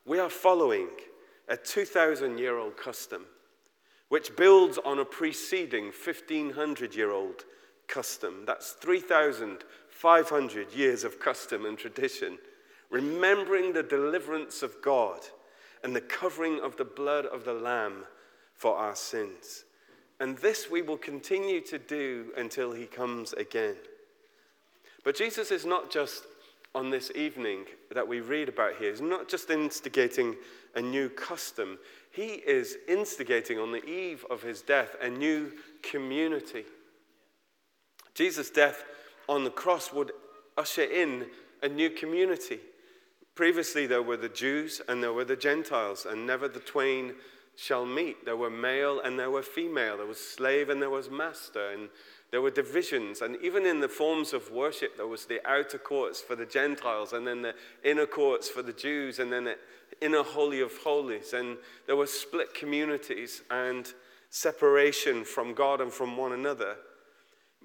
we 0.06 0.20
are 0.20 0.30
following 0.30 0.90
a 1.48 1.56
2,000 1.56 2.38
year 2.38 2.58
old 2.58 2.76
custom, 2.76 3.24
which 4.10 4.36
builds 4.36 4.78
on 4.84 5.00
a 5.00 5.06
preceding 5.06 5.86
1,500 5.86 6.94
year 6.94 7.12
old 7.12 7.46
custom. 7.88 8.44
That's 8.46 8.74
3,500 8.74 10.74
years 10.74 11.06
of 11.06 11.22
custom 11.22 11.66
and 11.66 11.78
tradition, 11.78 12.38
remembering 12.90 13.72
the 13.72 13.84
deliverance 13.84 14.62
of 14.62 14.76
God 14.84 15.22
and 15.84 15.96
the 15.96 16.02
covering 16.02 16.60
of 16.62 16.78
the 16.78 16.86
blood 16.86 17.26
of 17.26 17.46
the 17.46 17.54
Lamb 17.54 18.06
for 18.56 18.76
our 18.76 18.96
sins. 18.96 19.66
And 20.20 20.38
this 20.38 20.70
we 20.70 20.82
will 20.82 20.98
continue 20.98 21.62
to 21.62 21.78
do 21.78 22.32
until 22.38 22.72
he 22.72 22.86
comes 22.86 23.34
again. 23.34 23.76
But 25.04 25.18
Jesus 25.18 25.52
is 25.52 25.66
not 25.66 25.92
just 25.92 26.24
on 26.76 26.90
this 26.90 27.12
evening 27.14 27.66
that 27.94 28.08
we 28.08 28.22
read 28.22 28.50
about 28.50 28.78
here, 28.78 28.90
he's 28.90 29.02
not 29.02 29.28
just 29.28 29.50
instigating 29.50 30.36
a 30.76 30.82
new 30.82 31.10
custom, 31.10 31.78
he 32.12 32.28
is 32.28 32.78
instigating 32.88 33.60
on 33.60 33.72
the 33.72 33.84
eve 33.86 34.26
of 34.30 34.42
his 34.42 34.62
death 34.62 34.96
a 35.02 35.10
new 35.10 35.52
community. 35.82 36.64
Jesus' 38.16 38.50
death 38.50 38.86
on 39.28 39.44
the 39.44 39.50
cross 39.50 39.92
would 39.92 40.12
usher 40.58 40.84
in 40.84 41.26
a 41.62 41.68
new 41.68 41.90
community. 41.90 42.60
Previously, 43.36 43.88
there 43.88 44.04
were 44.04 44.18
the 44.18 44.30
Jews 44.30 44.82
and 44.88 45.02
there 45.02 45.14
were 45.14 45.26
the 45.26 45.36
Gentiles, 45.36 46.06
and 46.06 46.28
never 46.28 46.48
the 46.48 46.60
twain 46.60 47.16
shall 47.56 47.86
meet. 47.86 48.26
There 48.26 48.38
were 48.38 48.50
male 48.50 49.00
and 49.00 49.18
there 49.18 49.32
were 49.32 49.44
female. 49.44 49.98
There 49.98 50.06
was 50.06 50.20
slave 50.20 50.70
and 50.70 50.82
there 50.82 50.90
was 50.90 51.10
master. 51.10 51.72
And 51.72 51.90
there 52.32 52.42
were 52.42 52.50
divisions. 52.50 53.22
And 53.22 53.38
even 53.44 53.66
in 53.66 53.80
the 53.80 53.88
forms 53.88 54.34
of 54.34 54.52
worship, 54.52 54.98
there 54.98 55.08
was 55.08 55.26
the 55.26 55.40
outer 55.48 55.78
courts 55.78 56.20
for 56.20 56.36
the 56.36 56.48
Gentiles, 56.48 57.14
and 57.14 57.28
then 57.28 57.44
the 57.44 57.54
inner 57.84 58.08
courts 58.08 58.50
for 58.50 58.64
the 58.64 58.74
Jews, 58.74 59.20
and 59.20 59.32
then 59.32 59.44
the 59.44 59.58
inner 60.02 60.24
holy 60.24 60.60
of 60.60 60.76
holies. 60.78 61.34
And 61.34 61.58
there 61.86 61.96
were 61.96 62.08
split 62.08 62.56
communities 62.56 63.44
and 63.52 63.94
separation 64.32 65.24
from 65.24 65.54
God 65.54 65.80
and 65.80 65.94
from 65.94 66.18
one 66.18 66.32
another. 66.32 66.76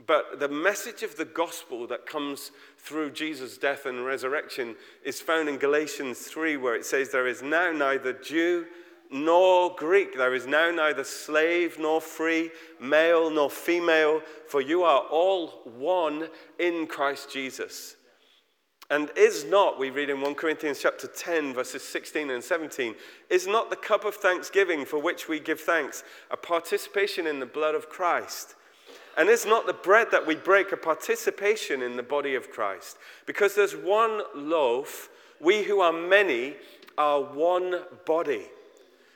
But 0.07 0.39
the 0.39 0.49
message 0.49 1.03
of 1.03 1.17
the 1.17 1.25
gospel 1.25 1.87
that 1.89 2.07
comes 2.07 2.53
through 2.79 3.11
Jesus' 3.11 3.59
death 3.59 3.85
and 3.85 4.05
resurrection 4.05 4.77
is 5.05 5.21
found 5.21 5.49
in 5.49 5.59
Galatians 5.59 6.19
3, 6.21 6.57
where 6.57 6.77
it 6.77 6.87
says, 6.87 7.11
There 7.11 7.27
is 7.27 7.43
now 7.43 7.73
neither 7.73 8.13
Jew 8.13 8.67
nor 9.11 9.75
Greek, 9.75 10.17
there 10.17 10.35
is 10.35 10.47
now 10.47 10.71
neither 10.71 11.03
slave 11.03 11.79
nor 11.79 12.01
free, 12.01 12.51
male 12.81 13.31
nor 13.31 13.51
female, 13.51 14.21
for 14.47 14.61
you 14.61 14.83
are 14.83 15.01
all 15.11 15.63
one 15.65 16.29
in 16.59 16.87
Christ 16.87 17.33
Jesus. 17.33 17.97
And 18.91 19.11
is 19.17 19.45
not, 19.45 19.79
we 19.79 19.91
read 19.91 20.11
in 20.11 20.21
1 20.21 20.35
Corinthians 20.35 20.81
chapter 20.81 21.07
10, 21.07 21.55
verses 21.55 21.83
16 21.83 22.31
and 22.31 22.43
17, 22.43 22.95
is 23.29 23.47
not 23.47 23.69
the 23.69 23.77
cup 23.77 24.05
of 24.05 24.15
thanksgiving 24.15 24.85
for 24.85 24.99
which 24.99 25.29
we 25.29 25.41
give 25.41 25.61
thanks 25.61 26.05
a 26.31 26.37
participation 26.37 27.27
in 27.27 27.41
the 27.41 27.47
blood 27.47 27.75
of 27.75 27.91
Christ? 27.91 28.55
And 29.19 29.29
it's 29.29 29.45
not 29.45 29.67
the 29.67 29.73
bread 29.73 30.13
that 30.13 30.27
we 30.27 30.37
break 30.37 30.71
a 30.71 30.77
participation 30.77 31.83
in 31.83 31.97
the 31.97 32.05
body 32.05 32.37
of 32.37 32.53
Christ. 32.53 32.99
Because 33.27 33.57
there's 33.57 33.75
one 33.75 34.23
loaf, 34.33 35.11
we 35.41 35.65
who 35.65 35.81
are 35.81 35.93
many 35.93 36.55
are 36.97 37.21
one 37.21 37.81
body. 38.07 38.47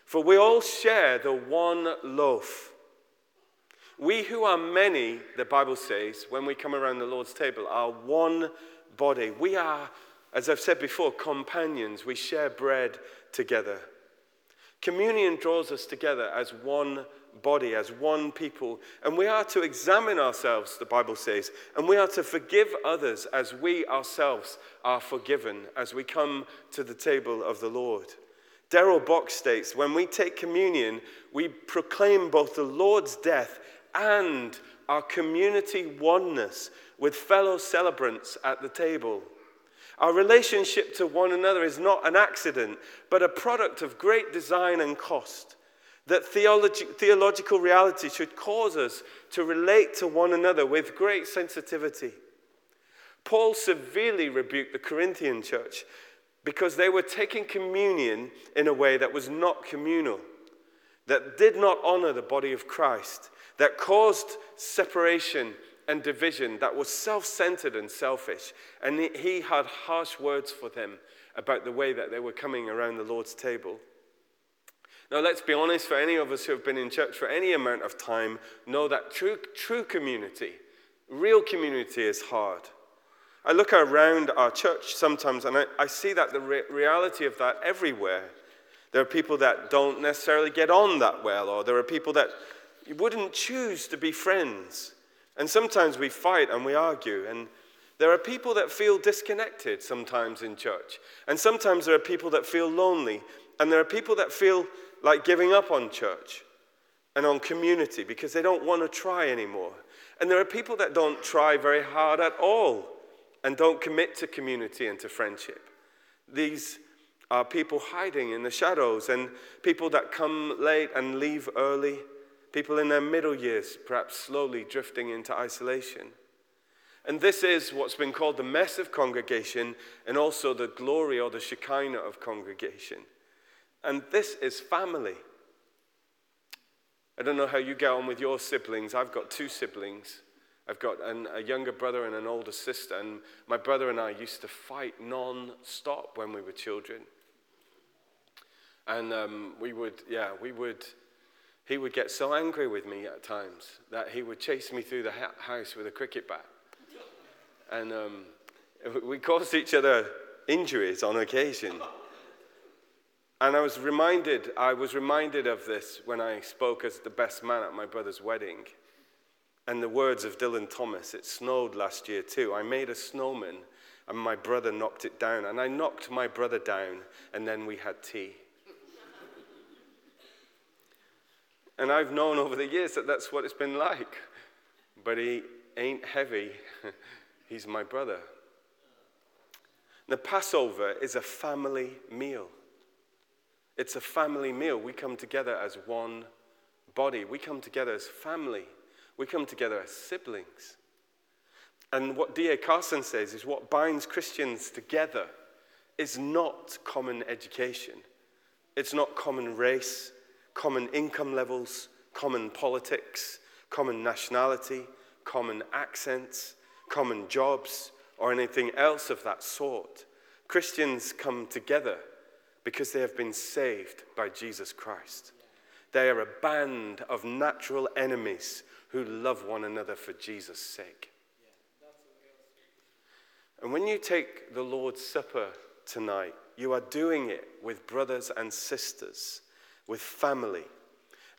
For 0.05 0.23
we 0.23 0.37
all 0.37 0.61
share 0.61 1.19
the 1.19 1.33
one 1.33 1.95
loaf. 2.03 2.73
We 3.97 4.25
who 4.25 4.43
are 4.43 4.59
many, 4.59 5.21
the 5.37 5.45
Bible 5.45 5.77
says, 5.77 6.27
when 6.29 6.47
we 6.47 6.57
come 6.57 6.75
around 6.75 6.99
the 6.99 7.07
Lord's 7.07 7.33
table, 7.33 7.69
are 7.71 7.93
one 7.93 8.51
body. 8.97 9.31
We 9.31 9.55
are, 9.55 9.89
as 10.35 10.49
I've 10.49 10.59
said 10.59 10.81
before, 10.81 11.13
companions. 11.13 12.05
We 12.05 12.17
share 12.17 12.51
bread 12.51 12.99
together. 13.31 13.79
Communion 14.81 15.39
draws 15.41 15.71
us 15.71 15.87
together 15.87 16.29
as 16.35 16.53
one 16.53 17.07
body, 17.43 17.75
as 17.75 17.91
one 17.91 18.33
people. 18.33 18.81
And 19.05 19.17
we 19.17 19.27
are 19.27 19.45
to 19.45 19.63
examine 19.63 20.19
ourselves, 20.19 20.79
the 20.79 20.85
Bible 20.85 21.17
says, 21.17 21.51
and 21.77 21.89
we 21.89 21.97
are 21.97 22.09
to 22.09 22.23
forgive 22.23 22.69
others 22.85 23.27
as 23.33 23.55
we 23.55 23.87
ourselves 23.87 24.59
are 24.85 25.01
forgiven 25.01 25.63
as 25.77 25.95
we 25.95 26.05
come 26.05 26.47
to 26.73 26.85
the 26.85 26.95
table 26.95 27.43
of 27.43 27.61
the 27.61 27.69
Lord. 27.69 28.07
Darrell 28.71 29.01
Bock 29.01 29.31
states 29.31 29.77
when 29.77 29.93
we 29.93 30.07
take 30.07 30.37
communion, 30.37 31.01
we 31.33 31.49
proclaim 31.49 32.31
both 32.31 32.55
the 32.55 32.63
Lord's 32.63 33.17
death 33.17 33.59
and 33.95 34.59
our 34.89 35.03
community 35.03 35.87
oneness 36.01 36.71
with 36.99 37.15
fellow 37.15 37.59
celebrants 37.59 38.39
at 38.45 38.63
the 38.63 38.69
table. 38.69 39.23
Our 39.99 40.13
relationship 40.13 40.95
to 40.97 41.07
one 41.07 41.33
another 41.33 41.65
is 41.65 41.79
not 41.79 42.07
an 42.07 42.17
accident, 42.17 42.79
but 43.11 43.23
a 43.23 43.29
product 43.29 43.83
of 43.83 43.99
great 43.99 44.33
design 44.33 44.81
and 44.81 44.97
cost. 44.97 45.57
That 46.07 46.25
theologi- 46.25 46.97
theological 46.97 47.61
reality 47.61 48.09
should 48.09 48.35
cause 48.35 48.77
us 48.77 49.03
to 49.31 49.45
relate 49.45 49.95
to 49.95 50.07
one 50.07 50.33
another 50.33 50.67
with 50.67 50.97
great 50.97 51.27
sensitivity. 51.27 52.13
Paul 53.25 53.55
severely 53.55 54.29
rebuked 54.29 54.73
the 54.73 54.79
Corinthian 54.79 55.43
church 55.43 55.85
because 56.45 56.77
they 56.77 56.89
were 56.89 57.03
taking 57.03 57.45
communion 57.45 58.31
in 58.57 58.67
a 58.67 58.73
way 58.73 58.97
that 58.97 59.13
was 59.13 59.29
not 59.29 59.65
communal, 59.65 60.21
that 61.07 61.39
did 61.39 61.57
not 61.57 61.79
honor 61.85 62.13
the 62.13 62.23
body 62.23 62.53
of 62.53 62.67
Christ, 62.67 63.31
that 63.59 63.79
caused 63.79 64.37
separation 64.57 65.55
and 65.89 66.03
division, 66.03 66.59
that 66.61 66.75
was 66.75 66.89
self 66.89 67.25
centered 67.25 67.77
and 67.77 67.91
selfish. 67.91 68.53
And 68.83 68.99
he 68.99 69.41
had 69.41 69.67
harsh 69.67 70.19
words 70.19 70.51
for 70.51 70.69
them 70.69 70.99
about 71.37 71.65
the 71.65 71.73
way 71.73 71.93
that 71.93 72.11
they 72.11 72.19
were 72.19 72.33
coming 72.33 72.69
around 72.69 72.97
the 72.97 73.05
Lord's 73.05 73.35
table. 73.35 73.79
Now, 75.13 75.21
let's 75.21 75.43
be 75.43 75.53
honest, 75.53 75.87
for 75.87 75.99
any 75.99 76.15
of 76.17 76.33
us 76.33 76.47
who 76.47 76.53
have 76.53 76.65
been 76.65 76.79
in 76.79 76.89
church 76.89 77.19
for 77.19 77.29
any 77.29 77.53
amount 77.53 77.83
of 77.83 77.99
time, 77.99 78.39
know 78.67 78.89
that 78.89 79.11
true, 79.11 79.37
true 79.55 79.85
community, 79.85 80.53
real 81.11 81.43
community, 81.43 82.03
is 82.03 82.23
hard. 82.23 82.63
I 83.45 83.53
look 83.53 83.75
around 83.75 84.31
our 84.39 84.51
church 84.51 84.95
sometimes 84.95 85.45
and 85.45 85.59
I, 85.59 85.67
I 85.79 85.87
see 85.87 86.15
that 86.15 86.33
the 86.33 86.41
re- 86.41 86.63
reality 86.71 87.27
of 87.27 87.37
that 87.39 87.57
everywhere. 87.63 88.31
There 88.93 89.03
are 89.03 89.07
people 89.07 89.37
that 89.39 89.69
don't 89.69 90.01
necessarily 90.01 90.51
get 90.51 90.71
on 90.71 90.99
that 91.01 91.23
well, 91.23 91.51
or 91.51 91.63
there 91.63 91.77
are 91.77 91.83
people 91.83 92.15
that 92.15 92.29
wouldn't 92.97 93.35
choose 93.35 93.89
to 93.89 93.99
be 93.99 94.13
friends. 94.13 94.95
And 95.37 95.49
sometimes 95.49 95.99
we 95.99 96.09
fight 96.09 96.49
and 96.51 96.65
we 96.65 96.75
argue. 96.75 97.27
And 97.29 97.49
there 97.99 98.13
are 98.13 98.19
people 98.19 98.55
that 98.55 98.71
feel 98.71 98.99
disconnected 98.99 99.83
sometimes 99.83 100.41
in 100.41 100.57
church. 100.57 101.01
And 101.29 101.39
sometimes 101.39 101.85
there 101.85 101.95
are 101.95 101.99
people 101.99 102.31
that 102.31 102.47
feel 102.47 102.71
lonely. 102.71 103.21
And 103.61 103.71
there 103.71 103.81
are 103.81 103.85
people 103.85 104.17
that 104.17 104.33
feel 104.33 104.67
like 105.03 105.25
giving 105.25 105.53
up 105.53 105.71
on 105.71 105.91
church 105.91 106.43
and 107.15 107.27
on 107.27 107.41
community 107.41 108.05
because 108.05 108.33
they 108.33 108.43
don't 108.43 108.65
want 108.65 108.83
to 108.83 108.89
try 108.89 109.29
anymore. 109.29 109.73
And 110.21 110.31
there 110.31 110.41
are 110.41 110.45
people 110.45 110.77
that 110.77 110.95
don't 110.95 111.23
try 111.23 111.57
very 111.57 111.83
hard 111.83 112.21
at 112.21 112.33
all 112.41 112.87
and 113.45 113.57
don't 113.57 113.81
commit 113.81 114.15
to 114.17 114.27
community 114.27 114.87
and 114.87 114.99
to 115.01 115.09
friendship. 115.09 115.69
These 116.33 116.79
are 117.31 117.45
people 117.45 117.81
hiding 117.83 118.33
in 118.33 118.43
the 118.43 118.51
shadows 118.51 119.09
and 119.09 119.31
people 119.63 119.91
that 119.91 120.13
come 120.13 120.57
late 120.61 120.91
and 120.95 121.19
leave 121.19 121.49
early, 121.57 121.99
people 122.53 122.79
in 122.79 122.89
their 122.89 123.01
middle 123.01 123.35
years, 123.35 123.79
perhaps 123.87 124.17
slowly 124.17 124.65
drifting 124.69 125.11
into 125.11 125.35
isolation. 125.35 126.09
And 127.05 127.21
this 127.21 127.43
is 127.43 127.73
what's 127.73 127.97
been 127.97 128.13
called 128.13 128.37
the 128.37 128.45
mess 128.45 128.79
of 128.79 128.93
congregation 128.93 129.75
and 130.07 130.17
also 130.17 130.55
the 130.55 130.69
glory 130.69 131.19
or 131.19 131.31
the 131.31 131.41
Shekinah 131.41 131.99
of 131.99 132.21
congregation. 132.21 132.99
And 133.85 134.03
this 134.11 134.37
is 134.41 134.61
family. 134.61 135.15
I 137.19 137.23
don't 137.23 137.37
know 137.37 137.47
how 137.47 137.59
you 137.59 137.75
get 137.75 137.91
on 137.91 138.07
with 138.07 138.21
your 138.21 138.39
siblings. 138.39 138.95
I've 138.95 139.13
got 139.13 139.31
two 139.31 139.49
siblings. 139.49 140.21
I've 140.69 140.79
got 140.79 141.05
an, 141.05 141.27
a 141.35 141.41
younger 141.41 141.73
brother 141.73 142.07
and 142.07 142.15
an 142.15 142.27
older 142.27 142.53
sister, 142.53 142.99
and 142.99 143.19
my 143.49 143.57
brother 143.57 143.91
and 143.91 143.99
I 143.99 144.11
used 144.11 144.41
to 144.43 144.49
fight 144.49 144.95
non 145.01 145.53
stop 145.63 146.17
when 146.17 146.33
we 146.33 146.41
were 146.41 146.53
children. 146.53 147.03
And 148.87 149.13
um, 149.13 149.55
we 149.61 149.73
would, 149.73 150.03
yeah, 150.09 150.31
we 150.41 150.53
would, 150.53 150.85
he 151.67 151.79
would 151.79 151.93
get 151.93 152.11
so 152.11 152.35
angry 152.35 152.67
with 152.67 152.87
me 152.87 153.07
at 153.07 153.23
times 153.23 153.79
that 153.91 154.09
he 154.09 154.23
would 154.23 154.41
chase 154.41 154.73
me 154.73 154.83
through 154.83 155.05
the 155.05 155.13
ha- 155.13 155.35
house 155.39 155.77
with 155.77 155.87
a 155.87 155.91
cricket 155.91 156.27
bat. 156.29 156.45
And 157.71 157.93
um, 157.93 158.25
we 159.05 159.19
caused 159.19 159.55
each 159.55 159.75
other 159.75 160.07
injuries 160.49 161.03
on 161.03 161.17
occasion. 161.17 161.81
And 163.43 163.57
I 163.57 163.61
was 163.61 163.81
reminded, 163.81 164.53
I 164.57 164.73
was 164.73 164.95
reminded 164.95 165.49
of 165.49 165.67
this 165.67 166.01
when 166.05 166.21
I 166.21 166.39
spoke 166.39 166.85
as 166.85 167.01
the 167.01 167.11
best 167.11 167.43
man 167.43 167.65
at 167.65 167.75
my 167.75 167.87
brother's 167.87 168.23
wedding. 168.23 168.59
And 169.67 169.83
the 169.83 169.89
words 169.89 170.25
of 170.25 170.39
Dylan 170.39 170.71
Thomas, 170.71 171.13
it 171.13 171.27
snowed 171.27 171.75
last 171.75 172.09
year 172.09 172.23
too. 172.23 172.55
I 172.55 172.63
made 172.63 172.89
a 172.89 172.95
snowman 172.95 173.57
and 174.07 174.17
my 174.17 174.37
brother 174.37 174.71
knocked 174.71 175.05
it 175.05 175.19
down. 175.19 175.47
And 175.47 175.61
I 175.61 175.67
knocked 175.67 176.09
my 176.09 176.29
brother 176.29 176.61
down 176.61 176.99
and 177.35 177.45
then 177.45 177.67
we 177.67 177.77
had 177.77 178.01
tea. 178.01 178.31
and 181.81 181.91
I've 181.91 182.13
known 182.13 182.39
over 182.39 182.55
the 182.55 182.69
years 182.69 182.95
that 182.95 183.09
that's 183.09 183.33
what 183.33 183.45
it's 183.45 183.53
been 183.53 183.77
like. 183.77 184.19
But 185.03 185.19
he 185.19 185.43
ain't 185.77 186.05
heavy, 186.05 186.53
he's 187.49 187.67
my 187.67 187.83
brother. 187.83 188.21
The 190.07 190.17
Passover 190.17 190.93
is 191.03 191.17
a 191.17 191.21
family 191.21 191.95
meal. 192.09 192.47
It's 193.77 193.97
a 193.97 194.01
family 194.01 194.53
meal. 194.53 194.77
We 194.77 194.93
come 194.93 195.17
together 195.17 195.57
as 195.57 195.79
one 195.87 196.25
body. 196.95 197.25
We 197.25 197.39
come 197.39 197.61
together 197.61 197.95
as 197.95 198.07
family. 198.07 198.65
We 199.17 199.27
come 199.27 199.47
together 199.47 199.81
as 199.83 199.91
siblings. 199.91 200.77
And 201.93 202.17
what 202.17 202.35
D.A. 202.35 202.57
Carson 202.57 203.03
says 203.03 203.35
is 203.35 203.45
what 203.45 203.71
binds 203.71 204.07
Christians 204.07 204.71
together 204.71 205.27
is 205.99 206.19
not 206.19 206.79
common 206.85 207.23
education. 207.29 207.95
It's 208.77 208.95
not 208.95 209.15
common 209.15 209.57
race, 209.57 210.13
common 210.55 210.89
income 210.89 211.35
levels, 211.35 211.89
common 212.15 212.51
politics, 212.51 213.39
common 213.69 214.03
nationality, 214.03 214.83
common 215.25 215.63
accents, 215.73 216.55
common 216.89 217.29
jobs, 217.29 217.93
or 218.19 218.33
anything 218.33 218.71
else 218.77 219.11
of 219.11 219.23
that 219.25 219.43
sort. 219.43 220.07
Christians 220.49 221.13
come 221.13 221.47
together 221.47 221.99
because 222.65 222.93
they 222.93 223.01
have 223.01 223.17
been 223.17 223.33
saved 223.33 224.05
by 224.17 224.29
Jesus 224.29 224.73
Christ. 224.73 225.33
They 225.93 226.09
are 226.09 226.21
a 226.21 226.41
band 226.41 227.03
of 227.09 227.25
natural 227.25 227.89
enemies 227.97 228.63
who 228.89 229.05
love 229.05 229.47
one 229.47 229.65
another 229.65 229.97
for 229.97 230.13
Jesus' 230.13 230.61
sake. 230.61 231.11
And 233.63 233.73
when 233.73 233.87
you 233.87 233.99
take 233.99 234.55
the 234.55 234.63
Lord's 234.63 235.05
Supper 235.05 235.49
tonight, 235.87 236.35
you 236.57 236.73
are 236.73 236.81
doing 236.81 237.31
it 237.31 237.49
with 237.63 237.87
brothers 237.87 238.31
and 238.37 238.53
sisters, 238.53 239.43
with 239.87 240.01
family. 240.01 240.65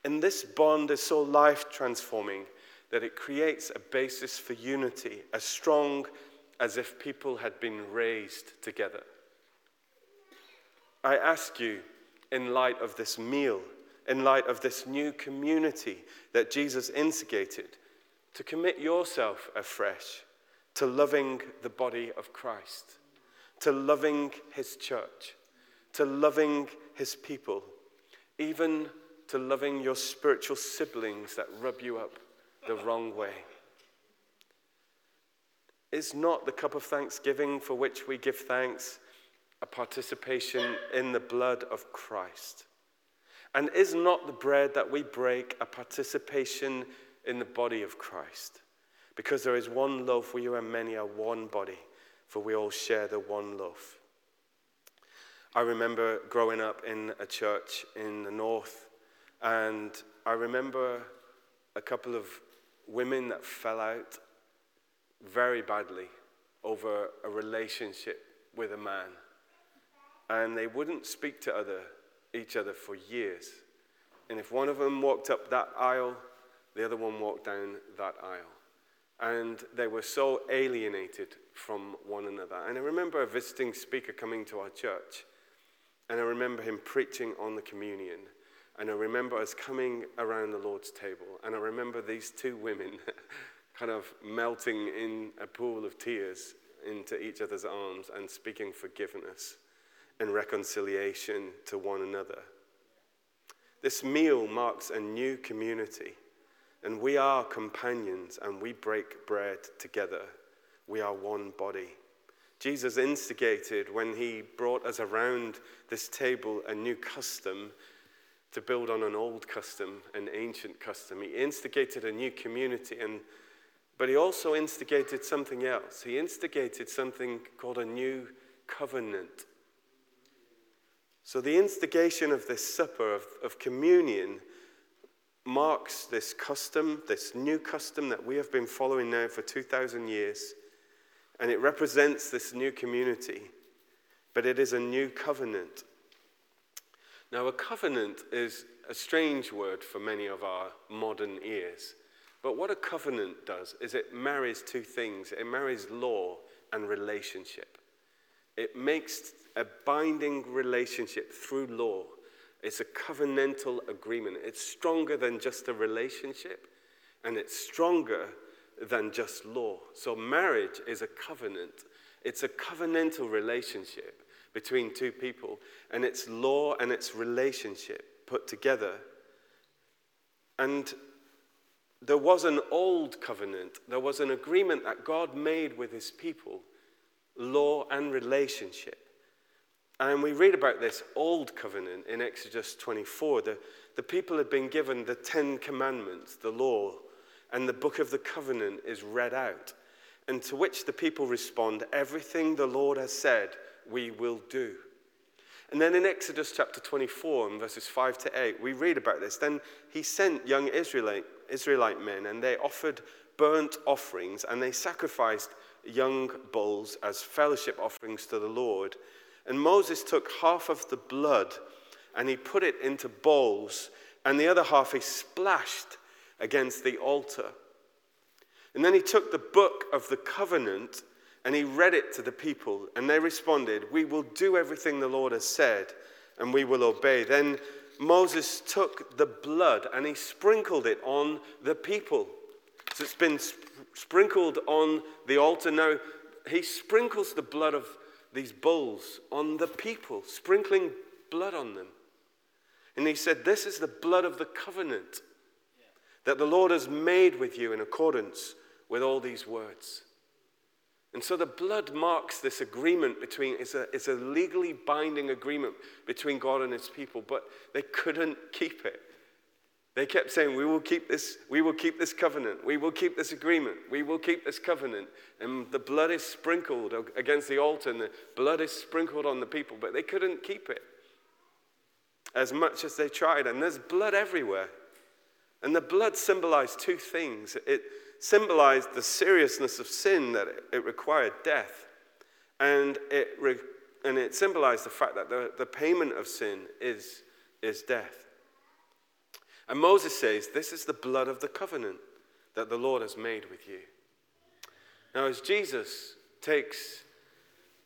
And 0.06 0.22
this 0.22 0.44
bond 0.44 0.92
is 0.92 1.02
so 1.02 1.22
life 1.22 1.70
transforming 1.70 2.46
that 2.92 3.04
it 3.04 3.16
creates 3.16 3.72
a 3.76 3.80
basis 3.80 4.38
for 4.38 4.54
unity, 4.54 5.20
as 5.34 5.44
strong 5.44 6.06
as 6.60 6.78
if 6.78 7.00
people 7.00 7.38
had 7.38 7.60
been 7.60 7.92
raised 7.92 8.62
together. 8.62 9.04
I 11.04 11.18
ask 11.18 11.60
you, 11.60 11.80
in 12.32 12.54
light 12.54 12.82
of 12.82 12.96
this 12.96 13.20
meal, 13.20 13.62
in 14.08 14.24
light 14.24 14.48
of 14.48 14.62
this 14.62 14.88
new 14.88 15.12
community 15.12 15.98
that 16.34 16.52
Jesus 16.52 16.90
instigated, 16.90 17.78
to 18.34 18.44
commit 18.44 18.80
yourself 18.80 19.50
afresh 19.56 20.24
to 20.76 20.86
loving 20.86 21.42
the 21.62 21.70
body 21.70 22.12
of 22.18 22.34
Christ, 22.34 22.94
to 23.60 23.72
loving 23.72 24.32
his 24.54 24.76
church, 24.76 25.36
to 25.94 26.06
loving 26.06 26.68
his 26.96 27.16
people, 27.16 27.64
even 28.40 28.88
to 29.28 29.38
loving 29.38 29.82
your 29.82 29.96
spiritual 29.96 30.56
siblings 30.56 31.36
that 31.36 31.46
rub 31.62 31.82
you 31.82 31.98
up 31.98 32.18
the 32.68 32.76
wrong 32.76 33.16
way. 33.16 33.34
Is 35.92 36.16
not 36.16 36.46
the 36.46 36.52
cup 36.52 36.74
of 36.74 36.84
thanksgiving 36.84 37.60
for 37.60 37.76
which 37.76 38.08
we 38.08 38.18
give 38.18 38.38
thanks 38.38 39.00
a 39.64 39.66
participation 39.66 40.76
in 40.94 41.14
the 41.14 41.20
blood 41.22 41.64
of 41.72 41.92
Christ? 41.94 42.66
And 43.56 43.70
is 43.74 43.96
not 43.96 44.28
the 44.28 44.34
bread 44.34 44.74
that 44.74 44.92
we 44.92 45.04
break 45.04 45.56
a 45.62 45.66
participation 45.66 46.86
in 47.26 47.40
the 47.40 47.46
body 47.46 47.82
of 47.82 47.98
Christ? 47.98 48.62
Because 49.16 49.42
there 49.42 49.56
is 49.56 49.70
one 49.70 50.06
loaf, 50.06 50.34
we 50.34 50.54
and 50.54 50.70
many 50.70 50.98
are 50.98 51.06
one 51.06 51.48
body, 51.48 51.80
for 52.28 52.44
we 52.44 52.56
all 52.56 52.72
share 52.72 53.08
the 53.08 53.20
one 53.20 53.58
loaf. 53.58 54.00
I 55.56 55.62
remember 55.62 56.20
growing 56.30 56.60
up 56.60 56.82
in 56.86 57.14
a 57.22 57.26
church 57.26 57.86
in 57.96 58.26
the 58.26 58.32
north, 58.32 58.90
and 59.42 59.92
I 60.26 60.34
remember 60.34 61.04
a 61.78 61.82
couple 61.82 62.16
of 62.16 62.26
women 62.86 63.30
that 63.30 63.46
fell 63.46 63.80
out 63.80 64.18
very 65.34 65.62
badly 65.62 66.10
over 66.66 67.12
a 67.24 67.30
relationship 67.30 68.26
with 68.58 68.74
a 68.74 68.78
man 68.78 69.08
and 70.42 70.58
they 70.58 70.68
wouldn't 70.68 71.06
speak 71.06 71.40
to 71.42 71.56
other, 71.56 71.82
each 72.34 72.56
other 72.56 72.74
for 72.74 72.96
years. 72.96 73.50
And 74.30 74.40
if 74.40 74.52
one 74.52 74.68
of 74.68 74.80
them 74.80 75.02
walked 75.02 75.30
up 75.30 75.50
that 75.52 75.70
aisle, 75.78 76.16
the 76.76 76.84
other 76.84 76.98
one 76.98 77.20
walked 77.20 77.46
down 77.46 77.76
that 77.98 78.16
aisle. 78.24 78.54
And 79.20 79.60
they 79.76 79.86
were 79.86 80.02
so 80.02 80.42
alienated 80.52 81.36
from 81.54 81.96
one 82.08 82.26
another. 82.26 82.66
And 82.68 82.78
I 82.78 82.82
remember 82.82 83.22
a 83.22 83.28
visiting 83.28 83.74
speaker 83.74 84.12
coming 84.12 84.44
to 84.46 84.60
our 84.60 84.70
church, 84.70 85.26
and 86.10 86.20
I 86.20 86.24
remember 86.24 86.64
him 86.64 86.80
preaching 86.84 87.34
on 87.40 87.56
the 87.56 87.62
communion. 87.62 88.20
And 88.80 88.90
I 88.90 88.94
remember 88.94 89.38
us 89.38 89.54
coming 89.54 90.06
around 90.18 90.52
the 90.52 90.58
Lord's 90.58 90.90
table, 90.90 91.40
and 91.44 91.54
I 91.54 91.60
remember 91.60 92.02
these 92.02 92.32
two 92.32 92.58
women 92.58 92.98
kind 93.78 93.92
of 93.92 94.12
melting 94.26 94.88
in 94.88 95.30
a 95.40 95.46
pool 95.46 95.86
of 95.86 96.00
tears 96.00 96.56
into 96.90 97.20
each 97.22 97.40
other's 97.40 97.66
arms 97.66 98.08
and 98.14 98.28
speaking 98.28 98.74
forgiveness 98.74 99.58
and 100.20 100.34
reconciliation 100.34 101.50
to 101.66 101.78
one 101.78 102.02
another. 102.02 102.40
This 103.82 104.04
meal 104.04 104.48
marks 104.48 104.90
a 104.90 105.00
new 105.00 105.38
community, 105.38 106.14
and 106.84 107.00
we 107.02 107.18
are 107.18 107.44
companions 107.44 108.40
and 108.42 108.62
we 108.62 108.74
break 108.74 109.28
bread 109.28 109.58
together. 109.80 110.22
We 110.88 111.02
are 111.02 111.14
one 111.14 111.52
body. 111.58 111.90
Jesus 112.60 112.98
instigated 112.98 113.94
when 113.94 114.16
he 114.16 114.42
brought 114.58 114.86
us 114.86 115.02
around 115.02 115.60
this 115.90 116.08
table 116.08 116.62
a 116.68 116.74
new 116.74 116.96
custom 116.96 117.72
to 118.54 118.62
build 118.62 118.90
on 118.90 119.04
an 119.04 119.16
old 119.16 119.48
custom, 119.48 120.02
an 120.14 120.30
ancient 120.34 120.80
custom. 120.80 121.22
He 121.22 121.36
instigated 121.36 122.06
a 122.06 122.12
new 122.12 122.32
community, 122.32 123.00
and, 123.02 123.20
but 123.98 124.08
he 124.08 124.16
also 124.16 124.56
instigated 124.56 125.26
something 125.26 125.66
else. 125.66 126.04
He 126.04 126.18
instigated 126.18 126.88
something 126.88 127.40
called 127.58 127.80
a 127.80 127.86
new 127.86 128.28
covenant. 128.68 129.46
So, 131.24 131.40
the 131.40 131.58
instigation 131.58 132.32
of 132.32 132.48
this 132.48 132.76
supper 132.76 133.16
of, 133.16 133.24
of 133.44 133.58
communion 133.58 134.40
marks 135.46 136.06
this 136.06 136.34
custom, 136.34 137.02
this 137.08 137.34
new 137.36 137.60
custom 137.60 138.10
that 138.10 138.26
we 138.26 138.36
have 138.36 138.52
been 138.52 138.68
following 138.68 139.10
now 139.10 139.28
for 139.28 139.42
2,000 139.42 140.08
years. 140.08 140.54
And 141.40 141.50
it 141.50 141.60
represents 141.60 142.30
this 142.30 142.54
new 142.54 142.72
community, 142.72 143.42
but 144.34 144.46
it 144.46 144.60
is 144.60 144.74
a 144.74 144.80
new 144.80 145.10
covenant. 145.10 145.84
Now, 147.32 147.48
a 147.48 147.52
covenant 147.52 148.22
is 148.32 148.66
a 148.90 148.94
strange 148.94 149.52
word 149.52 149.84
for 149.84 150.00
many 150.00 150.28
of 150.28 150.44
our 150.44 150.68
modern 150.90 151.40
ears. 151.44 151.96
But 152.44 152.58
what 152.58 152.70
a 152.70 152.76
covenant 152.76 153.46
does 153.46 153.76
is 153.82 153.94
it 153.94 154.14
marries 154.14 154.62
two 154.62 154.84
things 154.84 155.32
it 155.32 155.48
marries 155.48 155.90
law 155.90 156.38
and 156.74 156.88
relationship. 156.88 157.78
It 158.58 158.76
makes 158.76 159.32
a 159.56 159.66
binding 159.86 160.52
relationship 160.52 161.32
through 161.32 161.68
law. 161.68 162.04
It's 162.62 162.80
a 162.80 162.86
covenantal 162.86 163.88
agreement. 163.90 164.38
It's 164.44 164.62
stronger 164.62 165.18
than 165.18 165.40
just 165.40 165.68
a 165.68 165.74
relationship, 165.74 166.68
and 167.24 167.38
it's 167.38 167.58
stronger 167.58 168.30
than 168.90 169.12
just 169.12 169.46
law. 169.46 169.78
So, 169.94 170.16
marriage 170.16 170.80
is 170.88 171.02
a 171.02 171.08
covenant, 171.08 171.84
it's 172.24 172.44
a 172.44 172.50
covenantal 172.50 173.30
relationship 173.30 174.22
between 174.54 174.94
two 174.94 175.12
people, 175.12 175.60
and 175.92 176.06
it's 176.06 176.30
law 176.30 176.76
and 176.80 176.92
it's 176.92 177.16
relationship 177.16 178.28
put 178.28 178.48
together. 178.48 178.94
And 180.60 180.94
there 182.02 182.18
was 182.18 182.44
an 182.44 182.60
old 182.72 183.20
covenant, 183.20 183.80
there 183.88 184.00
was 184.00 184.20
an 184.20 184.32
agreement 184.32 184.84
that 184.84 185.06
God 185.06 185.36
made 185.36 185.78
with 185.78 185.92
his 185.92 186.12
people, 186.12 186.62
law 187.38 187.86
and 187.90 188.12
relationship. 188.12 188.98
And 190.00 190.24
we 190.24 190.34
read 190.34 190.54
about 190.54 190.80
this 190.80 191.04
old 191.16 191.56
covenant 191.56 192.08
in 192.08 192.22
Exodus 192.22 192.76
24. 192.76 193.42
The, 193.44 193.58
the 193.96 194.04
people 194.04 194.38
had 194.38 194.50
been 194.50 194.68
given 194.68 195.06
the 195.06 195.16
Ten 195.16 195.58
Commandments, 195.58 196.36
the 196.36 196.50
law, 196.50 196.94
and 197.52 197.70
the 197.70 197.74
book 197.74 198.00
of 198.00 198.10
the 198.10 198.18
covenant 198.18 198.82
is 198.86 199.04
read 199.04 199.34
out. 199.34 199.74
And 200.28 200.42
to 200.44 200.56
which 200.56 200.86
the 200.86 200.94
people 200.94 201.28
respond, 201.28 201.84
Everything 201.94 202.56
the 202.56 202.66
Lord 202.66 202.98
has 202.98 203.12
said, 203.12 203.50
we 203.90 204.12
will 204.12 204.42
do. 204.50 204.76
And 205.72 205.82
then 205.82 205.96
in 205.96 206.06
Exodus 206.06 206.54
chapter 206.56 206.80
24, 206.80 207.50
and 207.50 207.60
verses 207.60 207.88
5 207.88 208.18
to 208.20 208.42
8, 208.42 208.62
we 208.62 208.74
read 208.74 208.98
about 208.98 209.20
this. 209.20 209.38
Then 209.38 209.60
he 209.92 210.04
sent 210.04 210.48
young 210.48 210.68
Israelite, 210.68 211.26
Israelite 211.50 212.00
men, 212.00 212.28
and 212.28 212.44
they 212.44 212.58
offered 212.58 213.02
burnt 213.38 213.78
offerings, 213.88 214.46
and 214.48 214.62
they 214.62 214.72
sacrificed 214.72 215.50
young 215.86 216.30
bulls 216.52 216.98
as 217.04 217.22
fellowship 217.22 217.78
offerings 217.82 218.26
to 218.28 218.40
the 218.40 218.48
Lord. 218.48 218.96
And 219.46 219.60
Moses 219.60 220.04
took 220.04 220.30
half 220.42 220.70
of 220.70 220.88
the 220.90 220.98
blood 220.98 221.54
and 222.16 222.30
he 222.30 222.36
put 222.36 222.64
it 222.64 222.76
into 222.82 223.10
bowls, 223.10 223.90
and 224.24 224.40
the 224.40 224.48
other 224.48 224.64
half 224.64 224.92
he 224.92 225.00
splashed 225.00 225.98
against 226.40 226.84
the 226.84 226.98
altar. 226.98 227.48
And 228.76 228.86
then 228.86 228.94
he 228.94 229.02
took 229.02 229.32
the 229.32 229.40
book 229.40 229.86
of 229.92 230.08
the 230.10 230.18
covenant 230.18 231.04
and 231.46 231.56
he 231.56 231.64
read 231.64 231.94
it 231.94 232.14
to 232.14 232.22
the 232.22 232.32
people, 232.32 232.88
and 232.96 233.10
they 233.10 233.20
responded, 233.20 233.86
We 233.92 234.06
will 234.06 234.24
do 234.24 234.56
everything 234.56 235.00
the 235.00 235.08
Lord 235.08 235.34
has 235.34 235.44
said, 235.44 235.88
and 236.40 236.54
we 236.54 236.64
will 236.64 236.84
obey. 236.84 237.24
Then 237.24 237.58
Moses 238.00 238.62
took 238.62 239.18
the 239.18 239.26
blood 239.26 239.88
and 239.94 240.06
he 240.06 240.14
sprinkled 240.14 240.88
it 240.88 241.00
on 241.04 241.40
the 241.64 241.76
people. 241.76 242.28
So 242.94 243.04
it's 243.04 243.16
been 243.16 243.40
sp- 243.40 243.66
sprinkled 243.94 244.60
on 244.68 245.02
the 245.28 245.38
altar. 245.38 245.72
Now 245.72 245.96
he 246.48 246.62
sprinkles 246.62 247.34
the 247.34 247.42
blood 247.42 247.74
of 247.74 247.88
these 248.34 248.52
bulls 248.52 249.20
on 249.32 249.58
the 249.58 249.68
people, 249.68 250.24
sprinkling 250.24 250.92
blood 251.32 251.54
on 251.54 251.76
them. 251.76 251.88
And 252.96 253.08
he 253.08 253.16
said, 253.16 253.46
This 253.46 253.66
is 253.66 253.80
the 253.80 253.88
blood 253.88 254.26
of 254.26 254.38
the 254.38 254.46
covenant 254.46 255.22
that 256.26 256.38
the 256.38 256.46
Lord 256.46 256.72
has 256.72 256.88
made 256.88 257.40
with 257.40 257.58
you 257.58 257.74
in 257.74 257.82
accordance 257.82 258.56
with 258.90 259.02
all 259.02 259.20
these 259.20 259.48
words. 259.48 260.04
And 261.14 261.24
so 261.24 261.38
the 261.38 261.46
blood 261.46 261.94
marks 261.94 262.40
this 262.40 262.62
agreement 262.62 263.20
between, 263.20 263.56
it's 263.60 263.76
a, 263.76 263.88
it's 263.94 264.08
a 264.08 264.14
legally 264.14 264.74
binding 264.74 265.30
agreement 265.30 265.76
between 266.08 266.40
God 266.40 266.62
and 266.62 266.74
his 266.74 266.90
people, 266.90 267.24
but 267.28 267.44
they 267.74 267.84
couldn't 267.84 268.38
keep 268.52 268.86
it. 268.86 269.00
They 269.96 270.06
kept 270.08 270.32
saying, 270.32 270.56
We 270.56 270.66
will 270.66 270.80
keep 270.80 271.08
this, 271.08 271.38
we 271.50 271.62
will 271.62 271.74
keep 271.74 272.00
this 272.00 272.14
covenant, 272.14 272.66
we 272.66 272.78
will 272.78 272.92
keep 272.92 273.16
this 273.16 273.32
agreement, 273.32 273.78
we 273.92 274.02
will 274.02 274.18
keep 274.18 274.44
this 274.44 274.58
covenant. 274.58 275.08
And 275.40 275.72
the 275.72 275.80
blood 275.80 276.12
is 276.12 276.24
sprinkled 276.24 276.94
against 277.16 277.48
the 277.48 277.60
altar, 277.60 277.92
and 277.92 278.02
the 278.02 278.12
blood 278.36 278.60
is 278.60 278.72
sprinkled 278.72 279.26
on 279.26 279.40
the 279.40 279.46
people, 279.46 279.78
but 279.80 279.94
they 279.94 280.02
couldn't 280.02 280.44
keep 280.44 280.70
it 280.70 280.82
as 282.36 282.52
much 282.52 282.84
as 282.84 282.96
they 282.96 283.10
tried. 283.10 283.46
And 283.46 283.62
there's 283.62 283.78
blood 283.78 284.14
everywhere. 284.16 284.70
And 285.62 285.76
the 285.76 285.82
blood 285.82 286.18
symbolized 286.18 286.80
two 286.80 286.98
things. 286.98 287.56
It 287.68 287.82
symbolized 288.20 288.94
the 288.96 289.02
seriousness 289.02 289.80
of 289.80 289.88
sin, 289.88 290.34
that 290.34 290.48
it 290.72 290.84
required 290.84 291.34
death. 291.44 291.86
And 292.60 292.98
it, 293.12 293.30
re- 293.40 293.60
and 294.04 294.18
it 294.18 294.34
symbolized 294.34 294.86
the 294.86 294.90
fact 294.90 295.16
that 295.16 295.30
the, 295.30 295.52
the 295.58 295.66
payment 295.66 296.18
of 296.18 296.28
sin 296.28 296.62
is, 296.82 297.22
is 297.62 297.84
death. 297.84 298.24
And 299.70 299.80
Moses 299.80 300.18
says, 300.18 300.50
This 300.54 300.74
is 300.74 300.86
the 300.86 300.94
blood 300.94 301.28
of 301.28 301.40
the 301.40 301.48
covenant 301.48 301.98
that 302.56 302.70
the 302.70 302.78
Lord 302.78 303.02
has 303.02 303.18
made 303.18 303.50
with 303.50 303.68
you. 303.68 303.80
Now, 305.16 305.26
as 305.26 305.42
Jesus 305.42 306.16
takes 306.42 307.04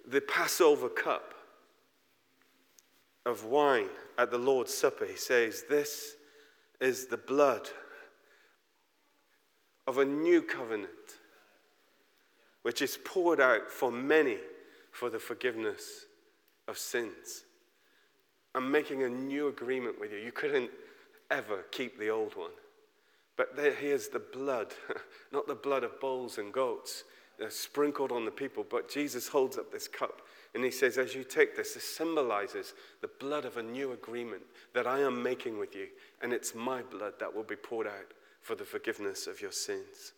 the 0.07 0.21
Passover 0.21 0.89
cup 0.89 1.33
of 3.25 3.43
wine 3.43 3.89
at 4.17 4.31
the 4.31 4.37
Lord's 4.37 4.73
Supper, 4.73 5.05
he 5.05 5.17
says, 5.17 5.63
This 5.69 6.15
is 6.79 7.07
the 7.07 7.17
blood 7.17 7.69
of 9.85 9.97
a 9.97 10.05
new 10.05 10.41
covenant, 10.41 10.89
which 12.63 12.81
is 12.81 12.97
poured 13.05 13.39
out 13.39 13.71
for 13.71 13.91
many 13.91 14.37
for 14.91 15.09
the 15.09 15.19
forgiveness 15.19 16.05
of 16.67 16.77
sins. 16.77 17.43
I'm 18.55 18.71
making 18.71 19.03
a 19.03 19.09
new 19.09 19.47
agreement 19.47 19.99
with 19.99 20.11
you. 20.11 20.17
You 20.17 20.31
couldn't 20.31 20.71
ever 21.29 21.63
keep 21.71 21.99
the 21.99 22.09
old 22.09 22.35
one. 22.35 22.51
But 23.35 23.55
there, 23.55 23.73
here's 23.73 24.07
the 24.07 24.19
blood, 24.19 24.73
not 25.31 25.47
the 25.47 25.55
blood 25.55 25.83
of 25.83 25.99
bulls 25.99 26.37
and 26.37 26.51
goats, 26.51 27.03
They're 27.37 27.49
sprinkled 27.51 28.11
on 28.11 28.25
the 28.25 28.31
people. 28.31 28.65
But 28.67 28.89
Jesus 28.89 29.27
holds 29.27 29.57
up 29.57 29.71
this 29.71 29.87
cup 29.87 30.21
and 30.55 30.63
he 30.63 30.71
says, 30.71 30.97
As 30.97 31.13
you 31.13 31.23
take 31.23 31.55
this, 31.55 31.75
this 31.75 31.83
symbolizes 31.83 32.73
the 33.01 33.09
blood 33.19 33.45
of 33.45 33.57
a 33.57 33.63
new 33.63 33.91
agreement 33.91 34.41
that 34.73 34.87
I 34.87 34.99
am 34.99 35.21
making 35.21 35.59
with 35.59 35.75
you. 35.75 35.87
And 36.21 36.33
it's 36.33 36.55
my 36.55 36.81
blood 36.81 37.13
that 37.19 37.33
will 37.33 37.43
be 37.43 37.55
poured 37.55 37.87
out 37.87 38.13
for 38.41 38.55
the 38.55 38.65
forgiveness 38.65 39.27
of 39.27 39.39
your 39.39 39.51
sins. 39.51 40.13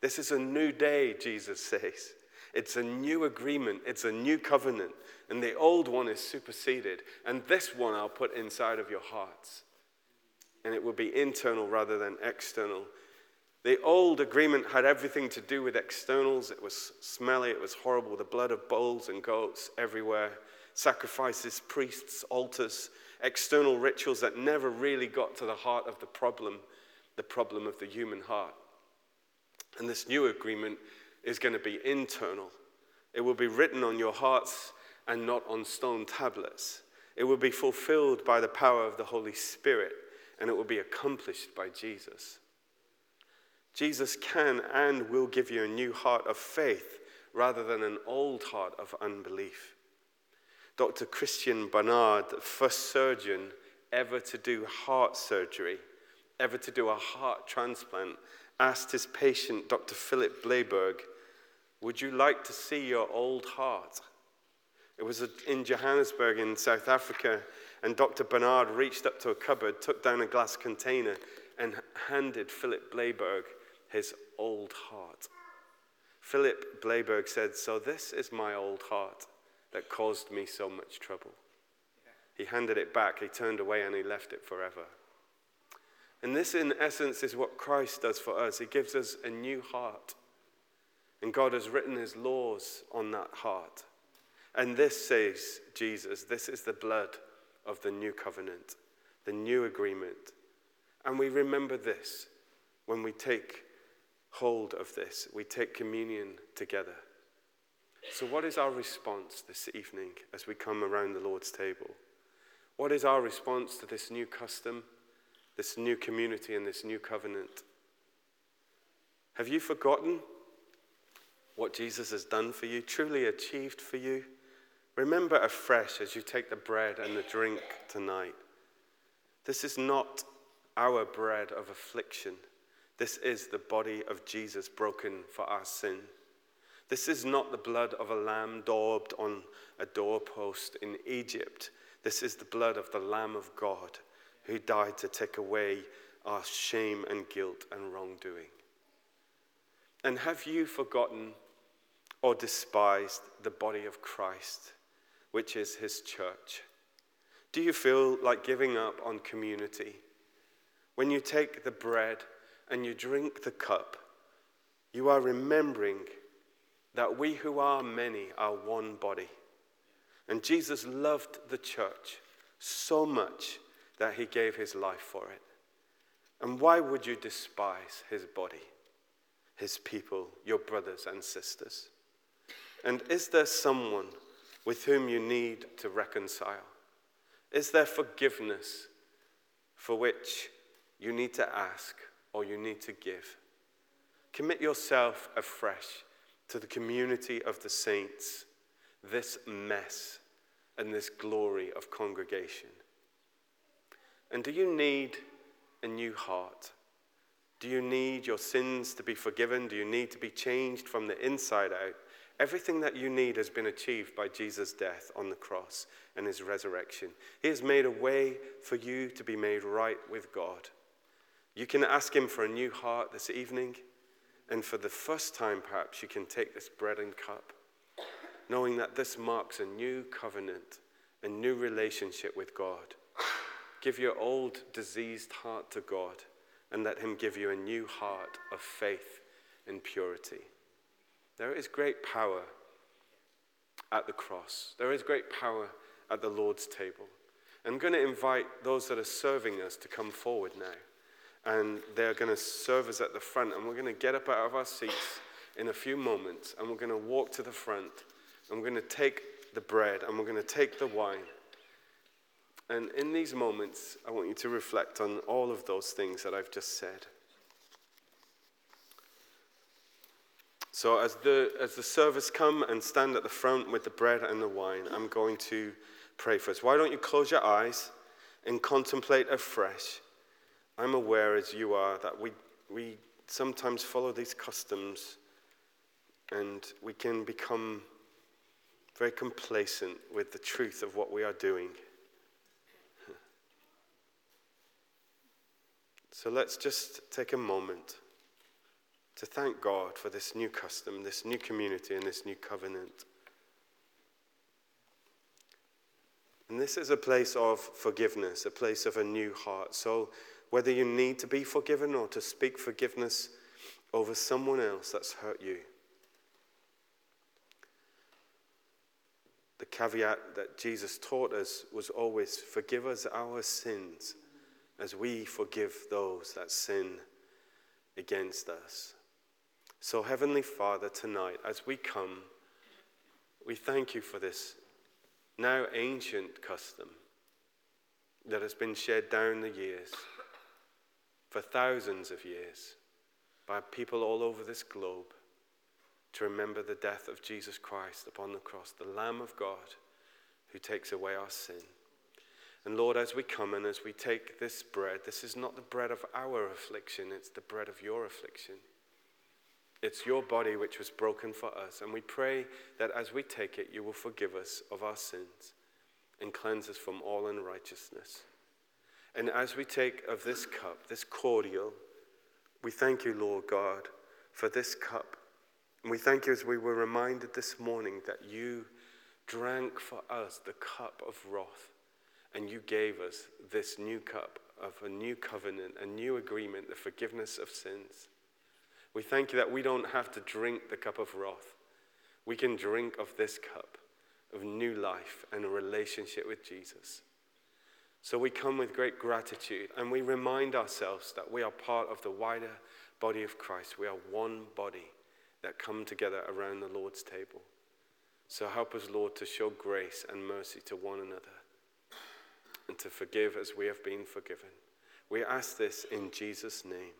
This 0.00 0.18
is 0.18 0.30
a 0.30 0.38
new 0.38 0.72
day, 0.72 1.14
Jesus 1.20 1.62
says. 1.62 2.14
It's 2.54 2.76
a 2.76 2.82
new 2.82 3.24
agreement, 3.24 3.80
it's 3.86 4.04
a 4.04 4.12
new 4.12 4.36
covenant, 4.36 4.92
and 5.30 5.42
the 5.42 5.54
old 5.54 5.88
one 5.88 6.06
is 6.06 6.20
superseded. 6.20 7.02
And 7.26 7.42
this 7.48 7.74
one 7.74 7.94
I'll 7.94 8.08
put 8.08 8.36
inside 8.36 8.78
of 8.78 8.90
your 8.90 9.00
hearts. 9.00 9.62
And 10.64 10.74
it 10.74 10.82
will 10.82 10.92
be 10.92 11.16
internal 11.18 11.66
rather 11.66 11.98
than 11.98 12.16
external. 12.22 12.84
The 13.64 13.80
old 13.82 14.20
agreement 14.20 14.66
had 14.66 14.84
everything 14.84 15.28
to 15.30 15.40
do 15.40 15.62
with 15.62 15.76
externals. 15.76 16.50
It 16.50 16.62
was 16.62 16.92
smelly, 17.00 17.50
it 17.50 17.60
was 17.60 17.74
horrible. 17.74 18.16
The 18.16 18.24
blood 18.24 18.50
of 18.50 18.68
bulls 18.68 19.08
and 19.08 19.22
goats 19.22 19.70
everywhere, 19.78 20.32
sacrifices, 20.74 21.62
priests, 21.68 22.24
altars, 22.30 22.90
external 23.22 23.78
rituals 23.78 24.20
that 24.20 24.36
never 24.36 24.70
really 24.70 25.06
got 25.06 25.36
to 25.36 25.46
the 25.46 25.54
heart 25.54 25.86
of 25.86 25.98
the 26.00 26.06
problem 26.06 26.58
the 27.16 27.22
problem 27.22 27.66
of 27.66 27.78
the 27.78 27.86
human 27.86 28.20
heart. 28.20 28.54
And 29.78 29.88
this 29.88 30.08
new 30.08 30.26
agreement 30.26 30.78
is 31.24 31.38
going 31.38 31.52
to 31.52 31.58
be 31.58 31.78
internal. 31.84 32.48
It 33.14 33.20
will 33.20 33.34
be 33.34 33.46
written 33.46 33.84
on 33.84 33.98
your 33.98 34.12
hearts 34.12 34.72
and 35.08 35.26
not 35.26 35.42
on 35.48 35.64
stone 35.64 36.06
tablets. 36.06 36.82
It 37.16 37.24
will 37.24 37.36
be 37.36 37.50
fulfilled 37.50 38.24
by 38.24 38.40
the 38.40 38.48
power 38.48 38.84
of 38.84 38.96
the 38.96 39.04
Holy 39.04 39.34
Spirit, 39.34 39.92
and 40.42 40.50
it 40.50 40.56
will 40.56 40.64
be 40.64 40.80
accomplished 40.80 41.54
by 41.54 41.68
Jesus. 41.68 42.40
Jesus 43.74 44.16
can 44.16 44.60
and 44.74 45.08
will 45.08 45.28
give 45.28 45.52
you 45.52 45.62
a 45.62 45.68
new 45.68 45.92
heart 45.92 46.26
of 46.26 46.36
faith 46.36 46.98
rather 47.32 47.62
than 47.62 47.84
an 47.84 47.98
old 48.08 48.42
heart 48.42 48.74
of 48.80 48.92
unbelief. 49.00 49.76
Dr. 50.76 51.06
Christiaan 51.06 51.70
Barnard, 51.70 52.24
the 52.30 52.40
first 52.40 52.90
surgeon 52.90 53.50
ever 53.92 54.18
to 54.18 54.36
do 54.36 54.66
heart 54.66 55.16
surgery, 55.16 55.78
ever 56.40 56.58
to 56.58 56.72
do 56.72 56.88
a 56.88 56.96
heart 56.96 57.46
transplant, 57.46 58.16
asked 58.58 58.90
his 58.90 59.06
patient, 59.06 59.68
Dr. 59.68 59.94
Philip 59.94 60.42
Blaiberg, 60.42 61.02
Would 61.82 62.00
you 62.00 62.10
like 62.10 62.42
to 62.44 62.52
see 62.52 62.88
your 62.88 63.08
old 63.12 63.46
heart? 63.46 64.00
It 64.98 65.04
was 65.04 65.22
in 65.46 65.64
Johannesburg 65.64 66.40
in 66.40 66.56
South 66.56 66.88
Africa, 66.88 67.40
and 67.82 67.96
Dr. 67.96 68.24
Barnard 68.24 68.70
reached 68.70 69.06
up 69.06 69.18
to 69.20 69.30
a 69.30 69.34
cupboard, 69.34 69.82
took 69.82 70.02
down 70.02 70.20
a 70.20 70.26
glass 70.26 70.56
container, 70.56 71.16
and 71.58 71.74
handed 72.08 72.50
Philip 72.50 72.92
Blaiberg 72.92 73.44
his 73.90 74.14
old 74.38 74.72
heart. 74.72 75.28
Philip 76.20 76.80
Blaiberg 76.82 77.28
said, 77.28 77.54
So 77.54 77.78
this 77.78 78.12
is 78.12 78.32
my 78.32 78.54
old 78.54 78.82
heart 78.88 79.26
that 79.72 79.88
caused 79.88 80.30
me 80.30 80.46
so 80.46 80.68
much 80.68 81.00
trouble. 81.00 81.32
He 82.36 82.44
handed 82.44 82.78
it 82.78 82.94
back, 82.94 83.20
he 83.20 83.28
turned 83.28 83.60
away, 83.60 83.82
and 83.82 83.94
he 83.94 84.02
left 84.02 84.32
it 84.32 84.44
forever. 84.44 84.86
And 86.22 86.36
this, 86.36 86.54
in 86.54 86.72
essence, 86.80 87.22
is 87.22 87.36
what 87.36 87.58
Christ 87.58 88.02
does 88.02 88.18
for 88.18 88.38
us. 88.38 88.58
He 88.58 88.66
gives 88.66 88.94
us 88.94 89.16
a 89.24 89.30
new 89.30 89.60
heart. 89.60 90.14
And 91.20 91.34
God 91.34 91.52
has 91.52 91.68
written 91.68 91.96
his 91.96 92.16
laws 92.16 92.84
on 92.92 93.10
that 93.10 93.30
heart. 93.32 93.84
And 94.54 94.76
this 94.76 95.06
says 95.06 95.60
Jesus, 95.74 96.24
this 96.24 96.48
is 96.48 96.62
the 96.62 96.72
blood 96.72 97.16
of 97.66 97.80
the 97.82 97.90
new 97.90 98.12
covenant, 98.12 98.76
the 99.24 99.32
new 99.32 99.64
agreement. 99.64 100.32
And 101.04 101.18
we 101.18 101.28
remember 101.28 101.76
this 101.76 102.26
when 102.86 103.02
we 103.02 103.12
take 103.12 103.62
hold 104.30 104.74
of 104.74 104.94
this, 104.94 105.28
we 105.34 105.44
take 105.44 105.74
communion 105.74 106.34
together. 106.54 106.94
So, 108.10 108.26
what 108.26 108.44
is 108.44 108.58
our 108.58 108.70
response 108.70 109.42
this 109.46 109.68
evening 109.74 110.10
as 110.34 110.46
we 110.46 110.54
come 110.54 110.82
around 110.82 111.12
the 111.12 111.20
Lord's 111.20 111.52
table? 111.52 111.90
What 112.76 112.90
is 112.90 113.04
our 113.04 113.20
response 113.20 113.76
to 113.78 113.86
this 113.86 114.10
new 114.10 114.26
custom, 114.26 114.82
this 115.56 115.78
new 115.78 115.96
community, 115.96 116.56
and 116.56 116.66
this 116.66 116.84
new 116.84 116.98
covenant? 116.98 117.62
Have 119.34 119.48
you 119.48 119.60
forgotten 119.60 120.20
what 121.54 121.74
Jesus 121.74 122.10
has 122.10 122.24
done 122.24 122.52
for 122.52 122.66
you, 122.66 122.82
truly 122.82 123.26
achieved 123.26 123.80
for 123.80 123.98
you? 123.98 124.24
Remember 124.96 125.38
afresh 125.38 126.00
as 126.00 126.14
you 126.14 126.22
take 126.22 126.50
the 126.50 126.56
bread 126.56 126.98
and 126.98 127.16
the 127.16 127.22
drink 127.22 127.60
tonight. 127.88 128.34
This 129.44 129.64
is 129.64 129.78
not 129.78 130.22
our 130.76 131.04
bread 131.04 131.50
of 131.52 131.68
affliction. 131.70 132.34
This 132.98 133.16
is 133.18 133.48
the 133.48 133.58
body 133.58 134.02
of 134.08 134.24
Jesus 134.24 134.68
broken 134.68 135.24
for 135.34 135.44
our 135.44 135.64
sin. 135.64 135.98
This 136.88 137.08
is 137.08 137.24
not 137.24 137.50
the 137.50 137.58
blood 137.58 137.94
of 137.94 138.10
a 138.10 138.14
lamb 138.14 138.62
daubed 138.66 139.14
on 139.18 139.42
a 139.78 139.86
doorpost 139.86 140.76
in 140.82 140.98
Egypt. 141.06 141.70
This 142.02 142.22
is 142.22 142.36
the 142.36 142.44
blood 142.44 142.76
of 142.76 142.90
the 142.90 142.98
Lamb 142.98 143.36
of 143.36 143.50
God 143.56 143.98
who 144.44 144.58
died 144.58 144.98
to 144.98 145.08
take 145.08 145.38
away 145.38 145.78
our 146.26 146.44
shame 146.44 147.04
and 147.08 147.28
guilt 147.30 147.64
and 147.72 147.92
wrongdoing. 147.92 148.50
And 150.04 150.18
have 150.18 150.46
you 150.46 150.66
forgotten 150.66 151.32
or 152.22 152.34
despised 152.34 153.22
the 153.42 153.50
body 153.50 153.84
of 153.84 154.00
Christ, 154.00 154.72
which 155.32 155.56
is 155.56 155.74
his 155.74 156.00
church? 156.00 156.62
Do 157.52 157.60
you 157.60 157.72
feel 157.72 158.16
like 158.22 158.44
giving 158.44 158.76
up 158.76 158.94
on 159.04 159.18
community? 159.18 159.96
When 160.94 161.10
you 161.10 161.20
take 161.20 161.64
the 161.64 161.70
bread 161.70 162.18
and 162.70 162.86
you 162.86 162.94
drink 162.94 163.42
the 163.42 163.50
cup, 163.50 163.96
you 164.92 165.08
are 165.08 165.20
remembering 165.20 165.98
that 166.94 167.18
we 167.18 167.34
who 167.34 167.58
are 167.58 167.82
many 167.82 168.26
are 168.38 168.54
one 168.54 168.96
body. 168.96 169.28
And 170.28 170.42
Jesus 170.42 170.86
loved 170.86 171.38
the 171.50 171.58
church 171.58 172.18
so 172.58 173.04
much 173.04 173.58
that 173.98 174.14
he 174.14 174.26
gave 174.26 174.56
his 174.56 174.74
life 174.74 175.00
for 175.00 175.30
it. 175.30 175.42
And 176.40 176.60
why 176.60 176.80
would 176.80 177.06
you 177.06 177.16
despise 177.16 178.04
his 178.10 178.24
body, 178.24 178.64
his 179.56 179.78
people, 179.78 180.28
your 180.44 180.58
brothers 180.58 181.06
and 181.08 181.22
sisters? 181.22 181.88
And 182.84 183.02
is 183.08 183.28
there 183.28 183.46
someone 183.46 184.06
with 184.64 184.84
whom 184.84 185.08
you 185.08 185.20
need 185.20 185.66
to 185.78 185.88
reconcile? 185.88 186.66
Is 187.50 187.70
there 187.70 187.86
forgiveness 187.86 188.86
for 189.74 189.98
which 189.98 190.48
you 190.98 191.12
need 191.12 191.34
to 191.34 191.56
ask 191.56 191.96
or 192.32 192.44
you 192.44 192.56
need 192.56 192.80
to 192.82 192.92
give? 192.92 193.36
Commit 194.32 194.60
yourself 194.60 195.28
afresh 195.36 196.04
to 196.48 196.58
the 196.58 196.66
community 196.66 197.42
of 197.42 197.62
the 197.62 197.68
saints, 197.68 198.46
this 199.02 199.38
mess 199.46 200.18
and 200.78 200.92
this 200.92 201.10
glory 201.10 201.70
of 201.76 201.90
congregation. 201.90 202.68
And 204.30 204.42
do 204.42 204.50
you 204.50 204.74
need 204.74 205.16
a 205.82 205.88
new 205.88 206.14
heart? 206.14 206.72
Do 207.60 207.68
you 207.68 207.82
need 207.82 208.26
your 208.26 208.38
sins 208.38 208.94
to 208.94 209.02
be 209.02 209.14
forgiven? 209.14 209.68
Do 209.68 209.76
you 209.76 209.84
need 209.84 210.10
to 210.12 210.18
be 210.18 210.30
changed 210.30 210.88
from 210.88 211.06
the 211.06 211.24
inside 211.24 211.72
out? 211.72 211.94
Everything 212.42 212.80
that 212.80 212.96
you 212.96 213.08
need 213.08 213.36
has 213.36 213.48
been 213.48 213.66
achieved 213.66 214.16
by 214.16 214.26
Jesus' 214.26 214.72
death 214.72 215.12
on 215.14 215.30
the 215.30 215.36
cross 215.36 215.86
and 216.16 216.26
his 216.26 216.42
resurrection. 216.42 217.10
He 217.40 217.46
has 217.46 217.62
made 217.62 217.84
a 217.84 217.90
way 217.90 218.38
for 218.64 218.74
you 218.74 219.10
to 219.10 219.22
be 219.22 219.36
made 219.36 219.62
right 219.62 219.98
with 220.10 220.34
God. 220.34 220.68
You 221.54 221.66
can 221.66 221.84
ask 221.84 222.16
him 222.16 222.26
for 222.26 222.44
a 222.44 222.48
new 222.48 222.72
heart 222.72 223.12
this 223.12 223.30
evening, 223.30 223.76
and 224.50 224.64
for 224.64 224.76
the 224.76 224.88
first 224.88 225.36
time, 225.36 225.62
perhaps, 225.62 226.02
you 226.02 226.08
can 226.08 226.26
take 226.26 226.52
this 226.52 226.68
bread 226.68 226.98
and 226.98 227.16
cup, 227.16 227.52
knowing 228.48 228.76
that 228.76 228.96
this 228.96 229.16
marks 229.16 229.60
a 229.60 229.64
new 229.64 230.02
covenant, 230.10 230.80
a 231.22 231.28
new 231.28 231.54
relationship 231.54 232.36
with 232.36 232.56
God. 232.56 232.96
Give 233.80 234.00
your 234.00 234.18
old 234.18 234.64
diseased 234.72 235.30
heart 235.30 235.70
to 235.70 235.80
God, 235.80 236.24
and 236.72 236.82
let 236.82 236.98
him 236.98 237.14
give 237.14 237.36
you 237.36 237.50
a 237.50 237.56
new 237.56 237.86
heart 237.86 238.36
of 238.52 238.60
faith 238.60 239.20
and 239.68 239.80
purity. 239.84 240.40
There 241.38 241.54
is 241.54 241.68
great 241.68 241.96
power 242.02 242.42
at 243.90 244.06
the 244.06 244.12
cross. 244.12 244.74
There 244.78 244.92
is 244.92 245.02
great 245.02 245.24
power 245.40 245.68
at 246.10 246.22
the 246.22 246.28
Lord's 246.28 246.66
table. 246.66 247.06
I'm 247.64 247.78
going 247.78 247.94
to 247.94 248.06
invite 248.06 248.46
those 248.64 248.88
that 248.88 248.98
are 248.98 249.04
serving 249.04 249.60
us 249.60 249.76
to 249.76 249.88
come 249.88 250.10
forward 250.10 250.52
now. 250.58 250.74
And 251.44 251.80
they're 251.96 252.14
going 252.14 252.30
to 252.30 252.36
serve 252.36 252.88
us 252.88 253.00
at 253.00 253.14
the 253.14 253.20
front. 253.20 253.54
And 253.54 253.66
we're 253.66 253.74
going 253.74 253.86
to 253.86 253.92
get 253.92 254.14
up 254.14 254.28
out 254.28 254.46
of 254.46 254.54
our 254.54 254.64
seats 254.64 255.20
in 255.56 255.68
a 255.68 255.72
few 255.72 255.96
moments. 255.96 256.54
And 256.58 256.68
we're 256.68 256.76
going 256.76 256.90
to 256.90 256.96
walk 256.96 257.32
to 257.32 257.42
the 257.42 257.52
front. 257.52 257.92
And 258.50 258.60
we're 258.60 258.68
going 258.68 258.82
to 258.82 258.88
take 258.88 259.22
the 259.54 259.60
bread 259.60 260.02
and 260.02 260.18
we're 260.18 260.24
going 260.24 260.36
to 260.36 260.42
take 260.42 260.78
the 260.78 260.86
wine. 260.86 261.24
And 262.70 262.90
in 262.92 263.12
these 263.12 263.34
moments, 263.34 263.96
I 264.06 264.10
want 264.10 264.28
you 264.28 264.34
to 264.34 264.48
reflect 264.48 265.00
on 265.00 265.18
all 265.28 265.50
of 265.50 265.64
those 265.66 265.90
things 265.90 266.22
that 266.22 266.32
I've 266.32 266.50
just 266.50 266.78
said. 266.78 267.06
So, 270.74 270.98
as 270.98 271.16
the, 271.16 271.52
as 271.60 271.74
the 271.74 271.82
servers 271.82 272.30
come 272.30 272.62
and 272.62 272.82
stand 272.82 273.14
at 273.14 273.22
the 273.22 273.28
front 273.28 273.70
with 273.70 273.84
the 273.84 273.90
bread 273.90 274.22
and 274.22 274.40
the 274.40 274.48
wine, 274.48 274.84
I'm 274.90 275.06
going 275.08 275.36
to 275.36 275.72
pray 276.16 276.38
for 276.38 276.50
us. 276.50 276.62
Why 276.62 276.78
don't 276.78 276.90
you 276.90 276.96
close 276.96 277.30
your 277.30 277.44
eyes 277.44 277.90
and 278.46 278.60
contemplate 278.62 279.28
afresh? 279.28 280.00
I'm 280.78 280.94
aware, 280.94 281.36
as 281.36 281.52
you 281.52 281.74
are, 281.74 281.98
that 281.98 282.18
we, 282.18 282.30
we 282.72 282.96
sometimes 283.26 283.82
follow 283.82 284.12
these 284.12 284.32
customs 284.32 285.18
and 286.32 286.64
we 286.80 286.94
can 286.94 287.22
become 287.22 287.82
very 288.98 289.12
complacent 289.12 289.98
with 290.14 290.32
the 290.32 290.38
truth 290.38 290.82
of 290.82 290.96
what 290.96 291.12
we 291.12 291.22
are 291.22 291.34
doing. 291.34 291.68
So 296.14 296.30
let's 296.30 296.56
just 296.56 297.00
take 297.10 297.32
a 297.32 297.38
moment 297.38 297.96
to 299.22 299.26
thank 299.26 299.60
God 299.60 299.96
for 299.96 300.08
this 300.08 300.34
new 300.34 300.48
custom, 300.48 301.04
this 301.04 301.24
new 301.24 301.38
community, 301.38 301.94
and 301.94 302.02
this 302.02 302.26
new 302.26 302.34
covenant. 302.34 303.04
And 306.50 306.58
this 306.58 306.76
is 306.76 306.90
a 306.90 306.96
place 306.96 307.36
of 307.36 307.60
forgiveness, 307.60 308.46
a 308.46 308.50
place 308.50 308.84
of 308.84 308.96
a 308.96 309.04
new 309.04 309.32
heart. 309.32 309.76
So, 309.76 310.10
whether 310.50 310.72
you 310.72 310.84
need 310.84 311.20
to 311.20 311.28
be 311.28 311.44
forgiven 311.44 311.94
or 311.94 312.08
to 312.08 312.20
speak 312.20 312.58
forgiveness 312.58 313.28
over 313.94 314.12
someone 314.12 314.60
else 314.60 314.90
that's 314.90 315.12
hurt 315.12 315.40
you, 315.40 315.58
the 319.60 319.66
caveat 319.66 320.34
that 320.34 320.58
Jesus 320.58 320.98
taught 320.98 321.32
us 321.32 321.64
was 321.72 321.90
always 321.90 322.38
forgive 322.38 322.86
us 322.86 323.06
our 323.14 323.40
sins 323.40 324.16
as 324.80 324.96
we 324.96 325.24
forgive 325.24 325.72
those 325.92 326.32
that 326.34 326.50
sin 326.50 326.96
against 327.96 328.48
us. 328.48 328.94
So, 329.84 330.04
Heavenly 330.04 330.42
Father, 330.42 330.88
tonight, 330.88 331.38
as 331.44 331.66
we 331.66 331.76
come, 331.76 332.18
we 333.44 333.56
thank 333.56 333.96
you 333.96 334.00
for 334.00 334.20
this 334.20 334.54
now 335.38 335.66
ancient 335.74 336.40
custom 336.40 336.88
that 338.30 338.42
has 338.42 338.54
been 338.54 338.76
shared 338.76 339.10
down 339.10 339.40
the 339.40 339.50
years 339.50 339.88
for 341.30 341.40
thousands 341.40 342.12
of 342.12 342.24
years 342.24 342.76
by 343.44 343.58
people 343.58 344.04
all 344.04 344.22
over 344.22 344.44
this 344.44 344.62
globe 344.62 345.14
to 346.12 346.24
remember 346.24 346.62
the 346.62 346.76
death 346.76 347.08
of 347.08 347.20
Jesus 347.20 347.58
Christ 347.58 348.06
upon 348.06 348.32
the 348.32 348.38
cross, 348.38 348.70
the 348.70 348.88
Lamb 348.88 349.20
of 349.20 349.36
God 349.36 349.74
who 350.52 350.60
takes 350.60 350.92
away 350.92 351.16
our 351.16 351.28
sin. 351.28 351.56
And 352.64 352.76
Lord, 352.76 352.96
as 352.96 353.16
we 353.16 353.24
come 353.24 353.52
and 353.52 353.66
as 353.66 353.80
we 353.84 353.92
take 353.92 354.38
this 354.38 354.62
bread, 354.62 355.00
this 355.04 355.24
is 355.24 355.34
not 355.34 355.56
the 355.56 355.60
bread 355.60 355.90
of 355.90 356.04
our 356.14 356.48
affliction, 356.52 357.06
it's 357.10 357.30
the 357.30 357.40
bread 357.40 357.68
of 357.68 357.82
your 357.82 358.06
affliction. 358.06 358.54
It's 359.82 360.06
your 360.06 360.22
body 360.22 360.56
which 360.56 360.78
was 360.78 360.90
broken 360.90 361.32
for 361.32 361.56
us. 361.58 361.80
And 361.82 361.92
we 361.92 362.00
pray 362.00 362.46
that 362.78 362.90
as 362.96 363.12
we 363.12 363.22
take 363.22 363.58
it, 363.58 363.70
you 363.72 363.82
will 363.82 363.92
forgive 363.92 364.34
us 364.34 364.62
of 364.70 364.82
our 364.82 364.96
sins 364.96 365.54
and 366.20 366.32
cleanse 366.32 366.68
us 366.68 366.76
from 366.76 367.02
all 367.02 367.26
unrighteousness. 367.26 368.22
And 369.16 369.28
as 369.28 369.56
we 369.56 369.64
take 369.64 370.06
of 370.08 370.22
this 370.22 370.46
cup, 370.46 370.86
this 370.88 371.04
cordial, 371.04 371.72
we 372.62 372.70
thank 372.70 373.04
you, 373.04 373.14
Lord 373.14 373.44
God, 373.50 373.88
for 374.32 374.48
this 374.48 374.74
cup. 374.76 375.16
And 375.82 375.90
we 375.90 375.98
thank 375.98 376.26
you 376.26 376.32
as 376.32 376.44
we 376.44 376.58
were 376.58 376.76
reminded 376.76 377.34
this 377.34 377.58
morning 377.58 378.00
that 378.06 378.24
you 378.30 378.64
drank 379.26 379.80
for 379.80 380.02
us 380.08 380.40
the 380.44 380.54
cup 380.54 381.02
of 381.06 381.16
wrath. 381.28 381.70
And 382.34 382.48
you 382.48 382.62
gave 382.66 383.00
us 383.00 383.26
this 383.50 383.78
new 383.78 383.98
cup 383.98 384.38
of 384.62 384.72
a 384.84 384.88
new 384.88 385.16
covenant, 385.16 385.74
a 385.82 385.86
new 385.86 386.16
agreement, 386.16 386.68
the 386.68 386.74
forgiveness 386.74 387.36
of 387.36 387.50
sins. 387.50 388.08
We 388.94 389.02
thank 389.02 389.32
you 389.32 389.38
that 389.38 389.50
we 389.50 389.62
don't 389.62 389.88
have 389.90 390.10
to 390.12 390.20
drink 390.20 390.68
the 390.68 390.76
cup 390.76 390.98
of 390.98 391.14
wrath. 391.14 391.54
We 392.26 392.36
can 392.36 392.56
drink 392.56 392.98
of 392.98 393.14
this 393.16 393.38
cup 393.38 393.78
of 394.34 394.42
new 394.42 394.74
life 394.74 395.24
and 395.32 395.44
a 395.44 395.48
relationship 395.48 396.26
with 396.26 396.44
Jesus. 396.46 397.02
So 398.02 398.18
we 398.18 398.30
come 398.30 398.58
with 398.58 398.74
great 398.74 398.98
gratitude 398.98 399.70
and 399.76 399.90
we 399.90 400.02
remind 400.02 400.54
ourselves 400.54 401.12
that 401.16 401.30
we 401.30 401.42
are 401.42 401.50
part 401.50 401.88
of 401.88 402.02
the 402.02 402.10
wider 402.10 402.50
body 403.00 403.22
of 403.22 403.38
Christ. 403.38 403.78
We 403.78 403.86
are 403.86 403.96
one 404.10 404.42
body 404.56 404.90
that 405.42 405.58
come 405.58 405.84
together 405.84 406.22
around 406.28 406.60
the 406.60 406.68
Lord's 406.68 407.02
table. 407.02 407.42
So 408.28 408.48
help 408.48 408.74
us, 408.74 408.88
Lord, 408.92 409.14
to 409.16 409.26
show 409.26 409.50
grace 409.50 410.04
and 410.10 410.26
mercy 410.26 410.60
to 410.66 410.76
one 410.76 411.00
another 411.00 411.36
and 412.68 412.78
to 412.78 412.90
forgive 412.90 413.36
as 413.36 413.52
we 413.56 413.66
have 413.66 413.82
been 413.84 414.04
forgiven. 414.04 414.48
We 415.10 415.24
ask 415.24 415.56
this 415.56 415.84
in 415.92 416.10
Jesus' 416.10 416.64
name. 416.64 416.90